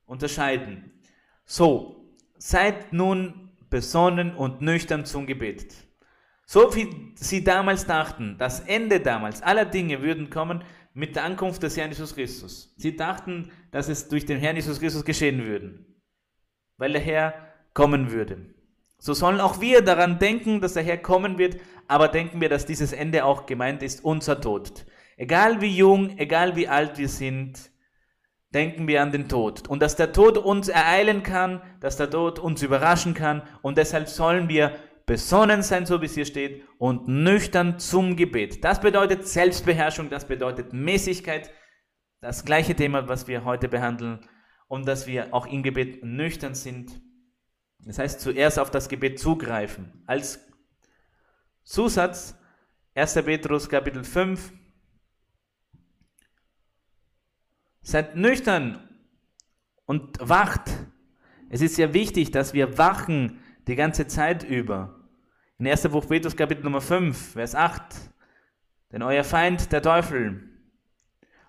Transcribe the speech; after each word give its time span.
Unterscheiden. 0.08 1.00
So, 1.46 2.12
seid 2.40 2.92
nun 2.92 3.52
besonnen 3.70 4.36
und 4.36 4.62
nüchtern 4.62 5.06
zum 5.06 5.28
Gebet. 5.28 5.76
So 6.48 6.74
wie 6.76 7.14
sie 7.16 7.44
damals 7.44 7.86
dachten, 7.86 8.36
das 8.40 8.62
Ende 8.62 9.00
damals 9.00 9.44
aller 9.44 9.66
Dinge 9.66 10.02
würden 10.02 10.32
kommen 10.32 10.64
mit 10.96 11.16
der 11.16 11.26
Ankunft 11.26 11.62
des 11.62 11.78
Herrn 11.78 11.92
Jesus 11.92 12.16
Christus. 12.16 12.74
Sie 12.78 12.96
dachten, 12.96 13.52
dass 13.78 13.90
es 13.90 14.08
durch 14.08 14.26
den 14.26 14.40
Herrn 14.40 14.56
Jesus 14.56 14.80
Christus 14.80 15.06
geschehen 15.06 15.46
würde, 15.46 15.78
weil 16.78 16.94
der 16.94 17.02
Herr 17.02 17.36
kommen 17.76 18.12
würde. 18.12 18.56
So 18.98 19.14
sollen 19.14 19.40
auch 19.40 19.62
wir 19.62 19.84
daran 19.84 20.18
denken, 20.18 20.62
dass 20.62 20.74
der 20.74 20.82
Herr 20.82 20.98
kommen 20.98 21.38
wird, 21.38 21.58
aber 21.88 22.08
denken 22.08 22.42
wir, 22.42 22.50
dass 22.50 22.66
dieses 22.66 22.92
Ende 22.92 23.24
auch 23.24 23.46
gemeint 23.46 23.84
ist, 23.84 24.04
unser 24.04 24.42
Tod. 24.42 24.88
Egal 25.16 25.62
wie 25.62 25.78
jung, 25.78 26.18
egal 26.18 26.56
wie 26.56 26.68
alt 26.68 26.98
wir 26.98 27.08
sind, 27.08 27.70
denken 28.52 28.88
wir 28.88 29.04
an 29.04 29.12
den 29.12 29.30
Tod. 29.30 29.68
Und 29.68 29.84
dass 29.84 29.96
der 29.96 30.12
Tod 30.12 30.40
uns 30.40 30.70
ereilen 30.70 31.22
kann, 31.22 31.62
dass 31.80 31.98
der 31.98 32.10
Tod 32.10 32.40
uns 32.40 32.64
überraschen 32.64 33.14
kann. 33.14 33.44
Und 33.62 33.78
deshalb 33.78 34.10
sollen 34.10 34.50
wir 34.50 34.74
besonnen 35.06 35.62
sein, 35.62 35.86
so 35.86 36.02
wie 36.02 36.08
es 36.08 36.16
hier 36.16 36.26
steht, 36.26 36.64
und 36.80 37.08
nüchtern 37.08 37.78
zum 37.78 38.16
Gebet. 38.16 38.64
Das 38.64 38.82
bedeutet 38.82 39.28
Selbstbeherrschung, 39.28 40.10
das 40.10 40.26
bedeutet 40.26 40.74
Mäßigkeit. 40.74 41.52
Das 42.20 42.46
gleiche 42.46 42.76
Thema, 42.76 43.08
was 43.08 43.28
wir 43.28 43.46
heute 43.46 43.68
behandeln. 43.68 44.20
Und 44.68 44.86
dass 44.86 45.08
wir 45.08 45.34
auch 45.34 45.46
im 45.46 45.64
Gebet 45.64 46.04
nüchtern 46.04 46.56
sind. 46.56 47.00
Das 47.80 48.00
heißt, 48.00 48.20
zuerst 48.20 48.60
auf 48.60 48.70
das 48.70 48.90
Gebet 48.90 49.18
zugreifen. 49.18 50.04
Als 50.06 50.46
Zusatz 51.64 52.38
1. 52.96 53.14
Petrus 53.14 53.70
Kapitel 53.70 54.04
5. 54.04 54.52
Seid 57.82 58.18
nüchtern 58.18 58.90
und 59.86 60.18
wacht. 60.20 60.70
Es 61.50 61.62
ist 61.62 61.78
ja 61.78 61.94
wichtig, 61.94 62.32
dass 62.32 62.54
wir 62.54 62.78
wachen 62.78 63.40
die 63.68 63.76
ganze 63.76 64.08
Zeit 64.08 64.44
über. 64.44 65.08
In 65.60 65.68
1. 65.68 65.88
Buch 65.90 66.08
Petrus 66.08 66.36
Kapitel 66.36 66.64
Nummer 66.64 66.82
5, 66.82 67.34
Vers 67.34 67.56
8. 67.56 67.96
Denn 68.92 69.02
euer 69.02 69.24
Feind, 69.24 69.72
der 69.72 69.82
Teufel, 69.82 70.57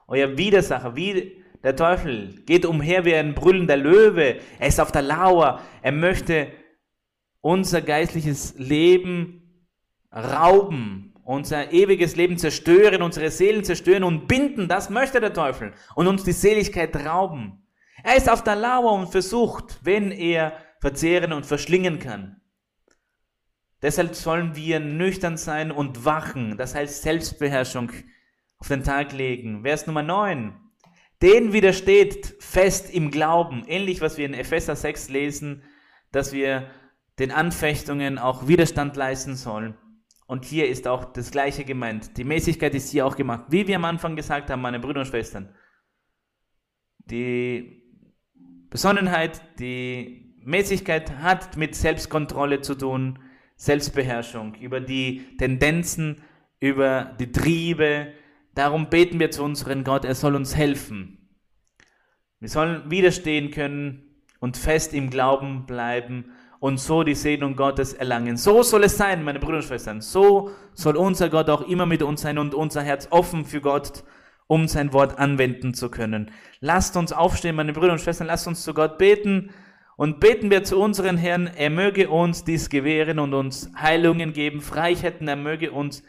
euer 0.08 0.36
Widersacher, 0.36 0.96
wie 0.96 1.44
der 1.62 1.76
Teufel, 1.76 2.42
geht 2.46 2.64
umher 2.64 3.04
wie 3.04 3.14
ein 3.14 3.34
brüllender 3.34 3.76
Löwe. 3.76 4.40
Er 4.58 4.68
ist 4.68 4.80
auf 4.80 4.90
der 4.90 5.02
Lauer. 5.02 5.60
Er 5.82 5.92
möchte 5.92 6.48
unser 7.40 7.82
geistliches 7.82 8.54
Leben 8.56 9.66
rauben, 10.10 11.14
unser 11.24 11.72
ewiges 11.72 12.16
Leben 12.16 12.38
zerstören, 12.38 13.02
unsere 13.02 13.30
Seelen 13.30 13.64
zerstören 13.64 14.02
und 14.02 14.26
binden. 14.26 14.66
Das 14.66 14.88
möchte 14.88 15.20
der 15.20 15.34
Teufel. 15.34 15.74
Und 15.94 16.06
uns 16.06 16.24
die 16.24 16.32
Seligkeit 16.32 16.96
rauben. 16.96 17.66
Er 18.02 18.16
ist 18.16 18.30
auf 18.30 18.42
der 18.42 18.56
Lauer 18.56 18.92
und 18.92 19.08
versucht, 19.08 19.78
wenn 19.82 20.10
er 20.10 20.54
verzehren 20.80 21.32
und 21.32 21.44
verschlingen 21.44 21.98
kann. 21.98 22.40
Deshalb 23.82 24.14
sollen 24.14 24.56
wir 24.56 24.80
nüchtern 24.80 25.36
sein 25.36 25.70
und 25.70 26.04
wachen, 26.04 26.56
das 26.56 26.74
heißt 26.74 27.02
Selbstbeherrschung 27.02 27.92
auf 28.58 28.68
den 28.68 28.84
Tag 28.84 29.12
legen. 29.12 29.62
Vers 29.62 29.86
Nummer 29.86 30.02
9. 30.02 30.54
Den 31.22 31.52
widersteht 31.52 32.36
fest 32.38 32.92
im 32.92 33.10
Glauben, 33.10 33.64
ähnlich 33.66 34.00
was 34.00 34.18
wir 34.18 34.26
in 34.26 34.34
Epheser 34.34 34.76
6 34.76 35.08
lesen, 35.08 35.62
dass 36.12 36.32
wir 36.32 36.70
den 37.18 37.32
Anfechtungen 37.32 38.18
auch 38.18 38.46
Widerstand 38.46 38.96
leisten 38.96 39.34
sollen. 39.34 39.76
Und 40.26 40.44
hier 40.44 40.68
ist 40.68 40.86
auch 40.86 41.06
das 41.06 41.30
Gleiche 41.30 41.64
gemeint. 41.64 42.16
Die 42.18 42.24
Mäßigkeit 42.24 42.74
ist 42.74 42.90
hier 42.90 43.06
auch 43.06 43.16
gemacht. 43.16 43.46
Wie 43.48 43.66
wir 43.66 43.76
am 43.76 43.84
Anfang 43.84 44.14
gesagt 44.14 44.50
haben, 44.50 44.60
meine 44.60 44.78
Brüder 44.78 45.00
und 45.00 45.06
Schwestern. 45.06 45.54
Die 47.06 47.82
Besonnenheit, 48.68 49.40
die 49.58 50.36
Mäßigkeit 50.44 51.18
hat 51.18 51.56
mit 51.56 51.74
Selbstkontrolle 51.74 52.60
zu 52.60 52.74
tun, 52.74 53.18
Selbstbeherrschung, 53.56 54.54
über 54.56 54.80
die 54.80 55.36
Tendenzen, 55.38 56.22
über 56.60 57.16
die 57.18 57.32
Triebe. 57.32 58.12
Darum 58.58 58.90
beten 58.90 59.20
wir 59.20 59.30
zu 59.30 59.44
unserem 59.44 59.84
Gott, 59.84 60.04
er 60.04 60.16
soll 60.16 60.34
uns 60.34 60.56
helfen. 60.56 61.30
Wir 62.40 62.48
sollen 62.48 62.90
widerstehen 62.90 63.52
können 63.52 64.16
und 64.40 64.56
fest 64.56 64.94
im 64.94 65.10
Glauben 65.10 65.64
bleiben 65.64 66.32
und 66.58 66.80
so 66.80 67.04
die 67.04 67.14
Segnung 67.14 67.54
Gottes 67.54 67.92
erlangen. 67.92 68.36
So 68.36 68.64
soll 68.64 68.82
es 68.82 68.96
sein, 68.96 69.22
meine 69.22 69.38
Brüder 69.38 69.58
und 69.58 69.62
Schwestern. 69.62 70.00
So 70.00 70.50
soll 70.74 70.96
unser 70.96 71.28
Gott 71.28 71.48
auch 71.50 71.68
immer 71.68 71.86
mit 71.86 72.02
uns 72.02 72.22
sein 72.22 72.36
und 72.36 72.52
unser 72.52 72.82
Herz 72.82 73.06
offen 73.12 73.44
für 73.44 73.60
Gott, 73.60 74.02
um 74.48 74.66
sein 74.66 74.92
Wort 74.92 75.20
anwenden 75.20 75.72
zu 75.72 75.88
können. 75.88 76.32
Lasst 76.58 76.96
uns 76.96 77.12
aufstehen, 77.12 77.54
meine 77.54 77.72
Brüder 77.72 77.92
und 77.92 78.00
Schwestern, 78.00 78.26
lasst 78.26 78.48
uns 78.48 78.64
zu 78.64 78.74
Gott 78.74 78.98
beten 78.98 79.50
und 79.96 80.18
beten 80.18 80.50
wir 80.50 80.64
zu 80.64 80.80
unseren 80.80 81.16
Herrn, 81.16 81.46
er 81.46 81.70
möge 81.70 82.08
uns 82.08 82.42
dies 82.42 82.70
gewähren 82.70 83.20
und 83.20 83.34
uns 83.34 83.70
Heilungen 83.80 84.32
geben, 84.32 84.60
Freiheiten, 84.60 85.28
er 85.28 85.36
möge 85.36 85.70
uns 85.70 86.02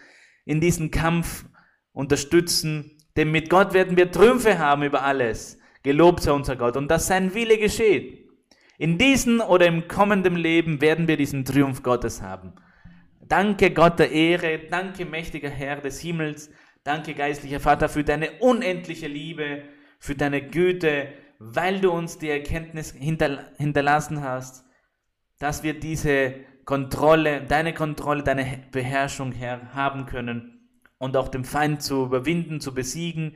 in 0.46 0.60
diesem 0.60 0.90
Kampf 0.90 1.46
unterstützen, 1.94 2.98
denn 3.16 3.32
mit 3.32 3.50
Gott 3.50 3.74
werden 3.74 3.98
wir 3.98 4.12
Trümpfe 4.12 4.60
haben 4.60 4.84
über 4.84 5.04
alles. 5.04 5.60
Gelobt 5.84 6.24
sei 6.24 6.32
unser 6.32 6.56
Gott 6.56 6.78
und 6.78 6.90
dass 6.90 7.08
sein 7.08 7.34
Wille 7.34 7.58
geschieht. 7.58 8.30
In 8.78 8.98
diesem 8.98 9.42
oder 9.42 9.66
im 9.66 9.88
kommenden 9.88 10.36
Leben 10.36 10.82
werden 10.82 11.08
wir 11.08 11.18
diesen 11.18 11.46
Triumph 11.46 11.84
Gottes 11.84 12.22
haben. 12.22 12.54
Danke 13.22 13.72
Gott 13.72 14.00
der 14.00 14.12
Ehre, 14.12 14.60
danke 14.70 15.06
mächtiger 15.06 15.50
Herr 15.50 15.82
des 15.82 16.00
Himmels, 16.00 16.50
danke 16.84 17.14
geistlicher 17.14 17.60
Vater 17.60 17.90
für 17.90 18.04
deine 18.04 18.32
unendliche 18.40 19.08
Liebe, 19.08 19.64
für 20.00 20.16
deine 20.16 20.42
Güte, 20.42 21.10
weil 21.40 21.80
du 21.80 21.92
uns 21.92 22.18
die 22.18 22.30
Erkenntnis 22.30 22.92
hinterlassen 22.92 24.22
hast, 24.22 24.66
dass 25.40 25.64
wir 25.64 25.80
diese 25.80 26.36
Kontrolle, 26.66 27.42
deine 27.42 27.74
Kontrolle, 27.74 28.24
deine 28.24 28.64
Beherrschung, 28.72 29.32
Herr, 29.32 29.74
haben 29.74 30.06
können 30.06 30.59
und 31.00 31.18
auch 31.18 31.30
den 31.30 31.44
Feind 31.44 31.82
zu 31.82 32.06
überwinden, 32.06 32.60
zu 32.60 32.74
besiegen, 32.74 33.36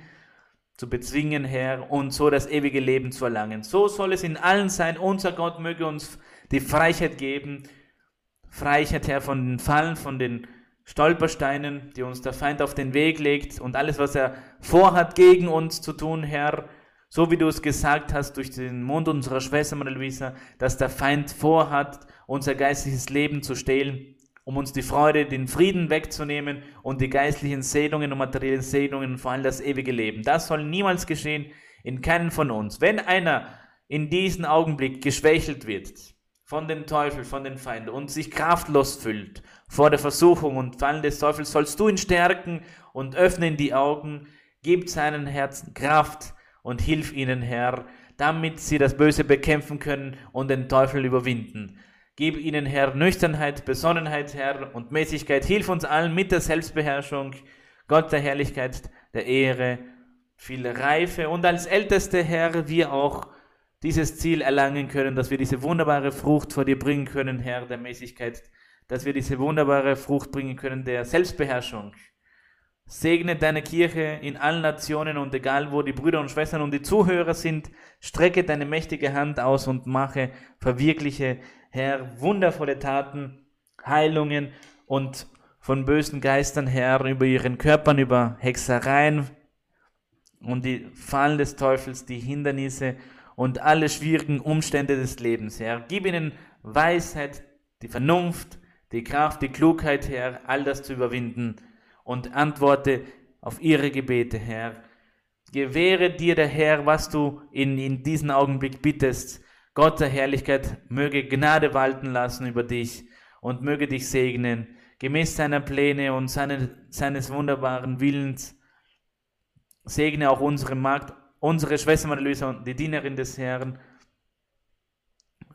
zu 0.78 0.89
bezwingen, 0.89 1.45
Herr, 1.45 1.89
und 1.91 2.11
so 2.11 2.30
das 2.30 2.47
ewige 2.47 2.80
Leben 2.80 3.11
zu 3.11 3.26
erlangen. 3.26 3.64
So 3.64 3.88
soll 3.88 4.14
es 4.14 4.24
in 4.24 4.38
allen 4.38 4.70
sein. 4.70 4.97
Unser 4.97 5.32
Gott 5.32 5.59
möge 5.59 5.88
uns 5.88 6.20
die 6.51 6.59
Freiheit 6.59 7.18
geben, 7.18 7.64
Freiheit, 8.49 9.07
Herr, 9.07 9.22
von 9.22 9.47
den 9.47 9.59
Fallen, 9.59 9.95
von 9.95 10.20
den 10.20 10.47
Stolpersteinen, 10.84 11.91
die 11.95 12.03
uns 12.03 12.22
der 12.22 12.34
Feind 12.34 12.61
auf 12.61 12.76
den 12.76 12.93
Weg 12.93 13.20
legt 13.20 13.59
und 13.59 13.76
alles, 13.76 13.97
was 13.97 14.16
er 14.16 14.36
vorhat, 14.59 15.16
gegen 15.16 15.47
uns 15.47 15.82
zu 15.82 15.93
tun, 15.93 16.24
Herr, 16.24 16.68
so 17.07 17.32
wie 17.32 17.38
du 17.38 17.47
es 17.47 17.61
gesagt 17.61 18.14
hast 18.14 18.38
durch 18.38 18.51
den 18.51 18.84
Mund 18.84 19.07
unserer 19.07 19.39
Schwester 19.39 19.76
Maria 19.76 19.93
Luisa, 19.93 20.34
dass 20.57 20.78
der 20.78 20.89
Feind 20.89 21.32
vorhat, 21.32 22.05
unser 22.28 22.55
geistliches 22.55 23.09
Leben 23.09 23.41
zu 23.43 23.55
stehlen, 23.55 24.12
um 24.44 24.58
uns 24.58 24.74
die 24.74 24.82
Freude, 24.82 25.26
den 25.26 25.48
Frieden 25.48 25.89
wegzunehmen 25.89 26.64
und 26.82 27.02
die 27.02 27.10
geistlichen 27.10 27.62
Segnungen 27.62 28.12
und 28.12 28.18
materiellen 28.18 28.62
Segnungen, 28.62 29.18
vor 29.18 29.32
allem 29.32 29.44
das 29.44 29.62
ewige 29.62 29.91
Leben. 29.91 30.24
Das 30.24 30.48
soll 30.48 30.64
niemals 30.64 31.08
geschehen 31.08 31.46
in 31.84 32.02
keinem 32.02 32.32
von 32.32 32.52
uns. 32.52 32.82
Wenn 32.82 33.00
einer 33.00 33.48
in 33.88 34.10
diesem 34.10 34.46
Augenblick 34.46 35.04
geschwächelt 35.04 35.68
wird 35.68 35.94
von 36.44 36.68
dem 36.68 36.86
Teufel, 36.86 37.24
von 37.24 37.44
den 37.44 37.58
Feinden 37.58 37.89
und 37.89 38.12
sich 38.12 38.32
kraftlos 38.32 38.96
fühlt 38.98 39.44
vor 39.70 39.89
der 39.89 40.00
Versuchung 40.00 40.58
und 40.58 40.78
Fallen 40.80 41.02
des 41.02 41.20
Teufels, 41.20 41.52
sollst 41.52 41.80
du 41.80 41.88
ihn 41.88 41.98
stärken 41.98 42.62
und 42.91 43.16
öffnen 43.16 43.58
die 43.58 43.74
Augen, 43.74 44.28
gib 44.62 44.89
seinen 44.89 45.26
Herzen 45.26 45.74
Kraft, 45.74 46.34
und 46.64 46.82
hilf 46.82 47.14
ihnen, 47.14 47.41
Herr, 47.44 47.86
damit 48.18 48.60
sie 48.60 48.80
das 48.80 48.98
Böse 48.98 49.24
bekämpfen 49.24 49.78
können 49.78 50.18
und 50.32 50.50
den 50.50 50.68
Teufel 50.68 51.06
überwinden. 51.06 51.78
Gib 52.16 52.38
ihnen, 52.38 52.68
Herr, 52.68 52.93
Nüchternheit, 52.93 53.66
Besonnenheit, 53.66 54.36
Herr, 54.36 54.76
und 54.76 54.91
Mäßigkeit. 54.91 55.43
Hilf 55.45 55.68
uns 55.70 55.84
allen 55.84 56.14
mit 56.14 56.32
der 56.32 56.41
Selbstbeherrschung, 56.41 57.34
Gott 57.88 58.11
der 58.11 58.20
Herrlichkeit, 58.20 58.89
der 59.16 59.26
Ehre, 59.26 59.80
viel 60.36 60.68
Reife 60.68 61.30
und 61.30 61.43
als 61.43 61.66
Älteste, 61.66 62.24
Herr, 62.24 62.68
wir 62.68 62.93
auch 62.93 63.28
dieses 63.82 64.20
Ziel 64.20 64.41
erlangen 64.41 64.89
können, 64.89 65.16
dass 65.16 65.32
wir 65.32 65.39
diese 65.39 65.64
wunderbare 65.64 66.11
Frucht 66.11 66.53
vor 66.53 66.66
dir 66.66 66.78
bringen 66.78 67.05
können, 67.05 67.39
Herr, 67.39 67.66
der 67.66 67.78
Mäßigkeit, 67.78 68.43
dass 68.88 69.05
wir 69.05 69.14
diese 69.14 69.39
wunderbare 69.39 69.95
Frucht 69.95 70.32
bringen 70.32 70.55
können, 70.55 70.86
der 70.86 71.05
Selbstbeherrschung. 71.05 71.95
Segne 72.86 73.36
deine 73.38 73.62
Kirche 73.62 74.20
in 74.22 74.36
allen 74.36 74.62
Nationen 74.62 75.18
und 75.18 75.34
egal 75.34 75.72
wo 75.72 75.82
die 75.82 75.94
Brüder 75.94 76.20
und 76.20 76.30
Schwestern 76.30 76.62
und 76.62 76.72
die 76.72 76.82
Zuhörer 76.82 77.34
sind, 77.34 77.72
strecke 78.00 78.44
deine 78.44 78.66
mächtige 78.66 79.14
Hand 79.14 79.40
aus 79.40 79.68
und 79.68 79.88
mache, 79.88 80.32
verwirkliche, 80.60 81.40
Herr, 81.70 82.20
wundervolle 82.20 82.80
Taten, 82.80 83.48
Heilungen 83.86 84.52
und 84.86 85.28
von 85.60 85.86
bösen 85.86 86.20
Geistern, 86.20 86.68
Herr, 86.68 87.04
über 87.06 87.26
ihren 87.26 87.58
Körpern, 87.58 88.00
über 88.00 88.38
Hexereien 88.40 89.30
und 90.42 90.66
die 90.66 90.86
Fallen 90.94 91.38
des 91.38 91.56
Teufels, 91.56 92.06
die 92.06 92.20
Hindernisse 92.20 92.98
und 93.36 93.60
alle 93.60 93.88
schwierigen 93.88 94.42
Umstände 94.42 94.98
des 94.98 95.20
Lebens, 95.20 95.60
Herr. 95.60 95.86
Gib 95.88 96.06
ihnen 96.06 96.34
Weisheit, 96.64 97.44
die 97.82 97.88
Vernunft, 97.88 98.60
die 98.92 99.06
Kraft, 99.06 99.42
die 99.42 99.50
Klugheit, 99.50 100.10
Herr, 100.10 100.42
all 100.48 100.66
das 100.66 100.84
zu 100.84 100.94
überwinden 100.94 101.56
und 102.04 102.34
antworte 102.34 103.04
auf 103.41 103.62
ihre 103.62 103.91
Gebete, 103.91 104.38
Herr. 104.38 104.84
Gewähre 105.51 106.12
dir 106.12 106.36
der 106.36 106.47
Herr, 106.47 106.86
was 106.86 107.10
du 107.10 107.41
in, 107.51 107.78
in 107.78 108.04
diesem 108.04 108.32
Augenblick 108.32 108.82
bittest. 108.82 109.43
Gott 109.74 109.99
der 109.99 110.10
Herrlichkeit 110.10 110.82
möge 110.89 111.28
Gnade 111.28 111.74
walten 111.74 112.08
lassen 112.08 112.47
über 112.47 112.64
dich 112.64 113.06
und 113.41 113.62
möge 113.62 113.88
dich 113.88 114.10
segnen, 114.10 114.68
gemäß 114.99 115.36
seiner 115.36 115.60
Pläne 115.60 116.14
und 116.14 116.28
seine, 116.28 116.86
seines 116.89 117.32
wunderbaren 117.32 117.99
Willens. 117.99 118.60
Segne 119.84 120.30
auch 120.30 120.39
unsere 120.39 120.76
Magd, 120.76 121.14
unsere 121.39 121.78
Schwester 121.78 122.08
Marie 122.08 122.41
und 122.43 122.66
die 122.66 122.76
Dienerin 122.76 123.16
des 123.16 123.38
Herrn, 123.38 123.80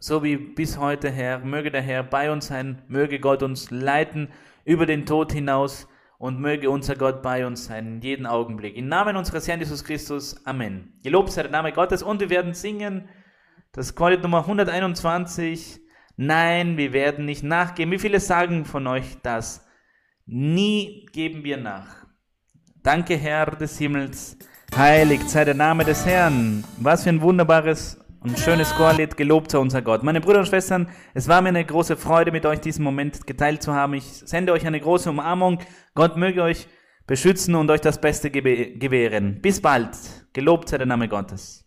so 0.01 0.23
wie 0.23 0.37
bis 0.37 0.79
heute, 0.79 1.11
Herr. 1.11 1.41
Möge 1.41 1.71
der 1.71 1.83
Herr 1.83 2.05
bei 2.05 2.31
uns 2.31 2.47
sein, 2.47 2.83
möge 2.87 3.19
Gott 3.19 3.43
uns 3.43 3.71
leiten 3.71 4.29
über 4.65 4.87
den 4.87 5.07
Tod 5.07 5.33
hinaus 5.33 5.89
und 6.19 6.41
möge 6.41 6.69
unser 6.69 6.97
Gott 6.97 7.23
bei 7.23 7.47
uns 7.47 7.67
sein 7.67 7.87
in 7.87 8.01
jedem 8.01 8.27
Augenblick. 8.27 8.77
Im 8.77 8.89
Namen 8.89 9.17
unseres 9.17 9.47
Herrn 9.47 9.61
Jesus 9.61 9.85
Christus. 9.85 10.45
Amen. 10.45 10.93
Gelobt 11.03 11.31
sei 11.31 11.43
der 11.43 11.53
Name 11.53 11.73
Gottes 11.73 12.03
und 12.03 12.21
wir 12.21 12.29
werden 12.29 12.55
singen 12.55 13.09
das 13.73 13.95
Qualit 13.95 14.23
Nummer 14.23 14.41
121. 14.41 15.81
Nein, 16.17 16.77
wir 16.77 16.93
werden 16.93 17.25
nicht 17.25 17.45
nachgeben. 17.45 17.93
Wie 17.93 17.99
viele 18.01 18.19
sagen 18.19 18.65
von 18.65 18.87
euch 18.89 19.19
das? 19.23 19.65
Nie 20.27 21.07
geben 21.13 21.45
wir 21.45 21.57
nach. 21.57 22.05
Danke, 22.83 23.17
Herr 23.17 23.47
des 23.53 23.79
Himmels. 23.79 24.37
Heiligt 24.77 25.31
sei 25.31 25.45
der 25.45 25.55
Name 25.55 25.85
des 25.85 26.05
Herrn. 26.05 26.65
Was 26.79 27.05
für 27.05 27.11
ein 27.11 27.21
wunderbares 27.21 28.05
und 28.21 28.39
schönes 28.39 28.75
Chorlied. 28.75 29.17
Gelobt 29.17 29.51
sei 29.51 29.59
unser 29.59 29.83
Gott. 29.83 30.03
Meine 30.03 30.21
Brüder 30.21 30.41
und 30.41 30.47
Schwestern, 30.47 30.89
es 31.15 31.29
war 31.29 31.41
mir 31.43 31.49
eine 31.49 31.65
große 31.65 31.97
Freude, 31.97 32.33
mit 32.33 32.47
euch 32.47 32.61
diesen 32.61 32.85
Moment 32.85 33.27
geteilt 33.27 33.63
zu 33.63 33.75
haben. 33.75 33.95
Ich 33.95 34.05
sende 34.05 34.53
euch 34.53 34.67
eine 34.67 34.81
große 34.81 35.11
Umarmung. 35.11 35.59
Gott 35.95 36.17
möge 36.17 36.43
euch 36.43 36.67
beschützen 37.07 37.55
und 37.55 37.71
euch 37.71 37.81
das 37.81 38.01
Beste 38.01 38.31
gewähren. 38.31 39.41
Bis 39.41 39.61
bald. 39.61 39.91
Gelobt 40.33 40.69
sei 40.69 40.79
der 40.79 40.87
Name 40.87 41.09
Gottes. 41.09 41.65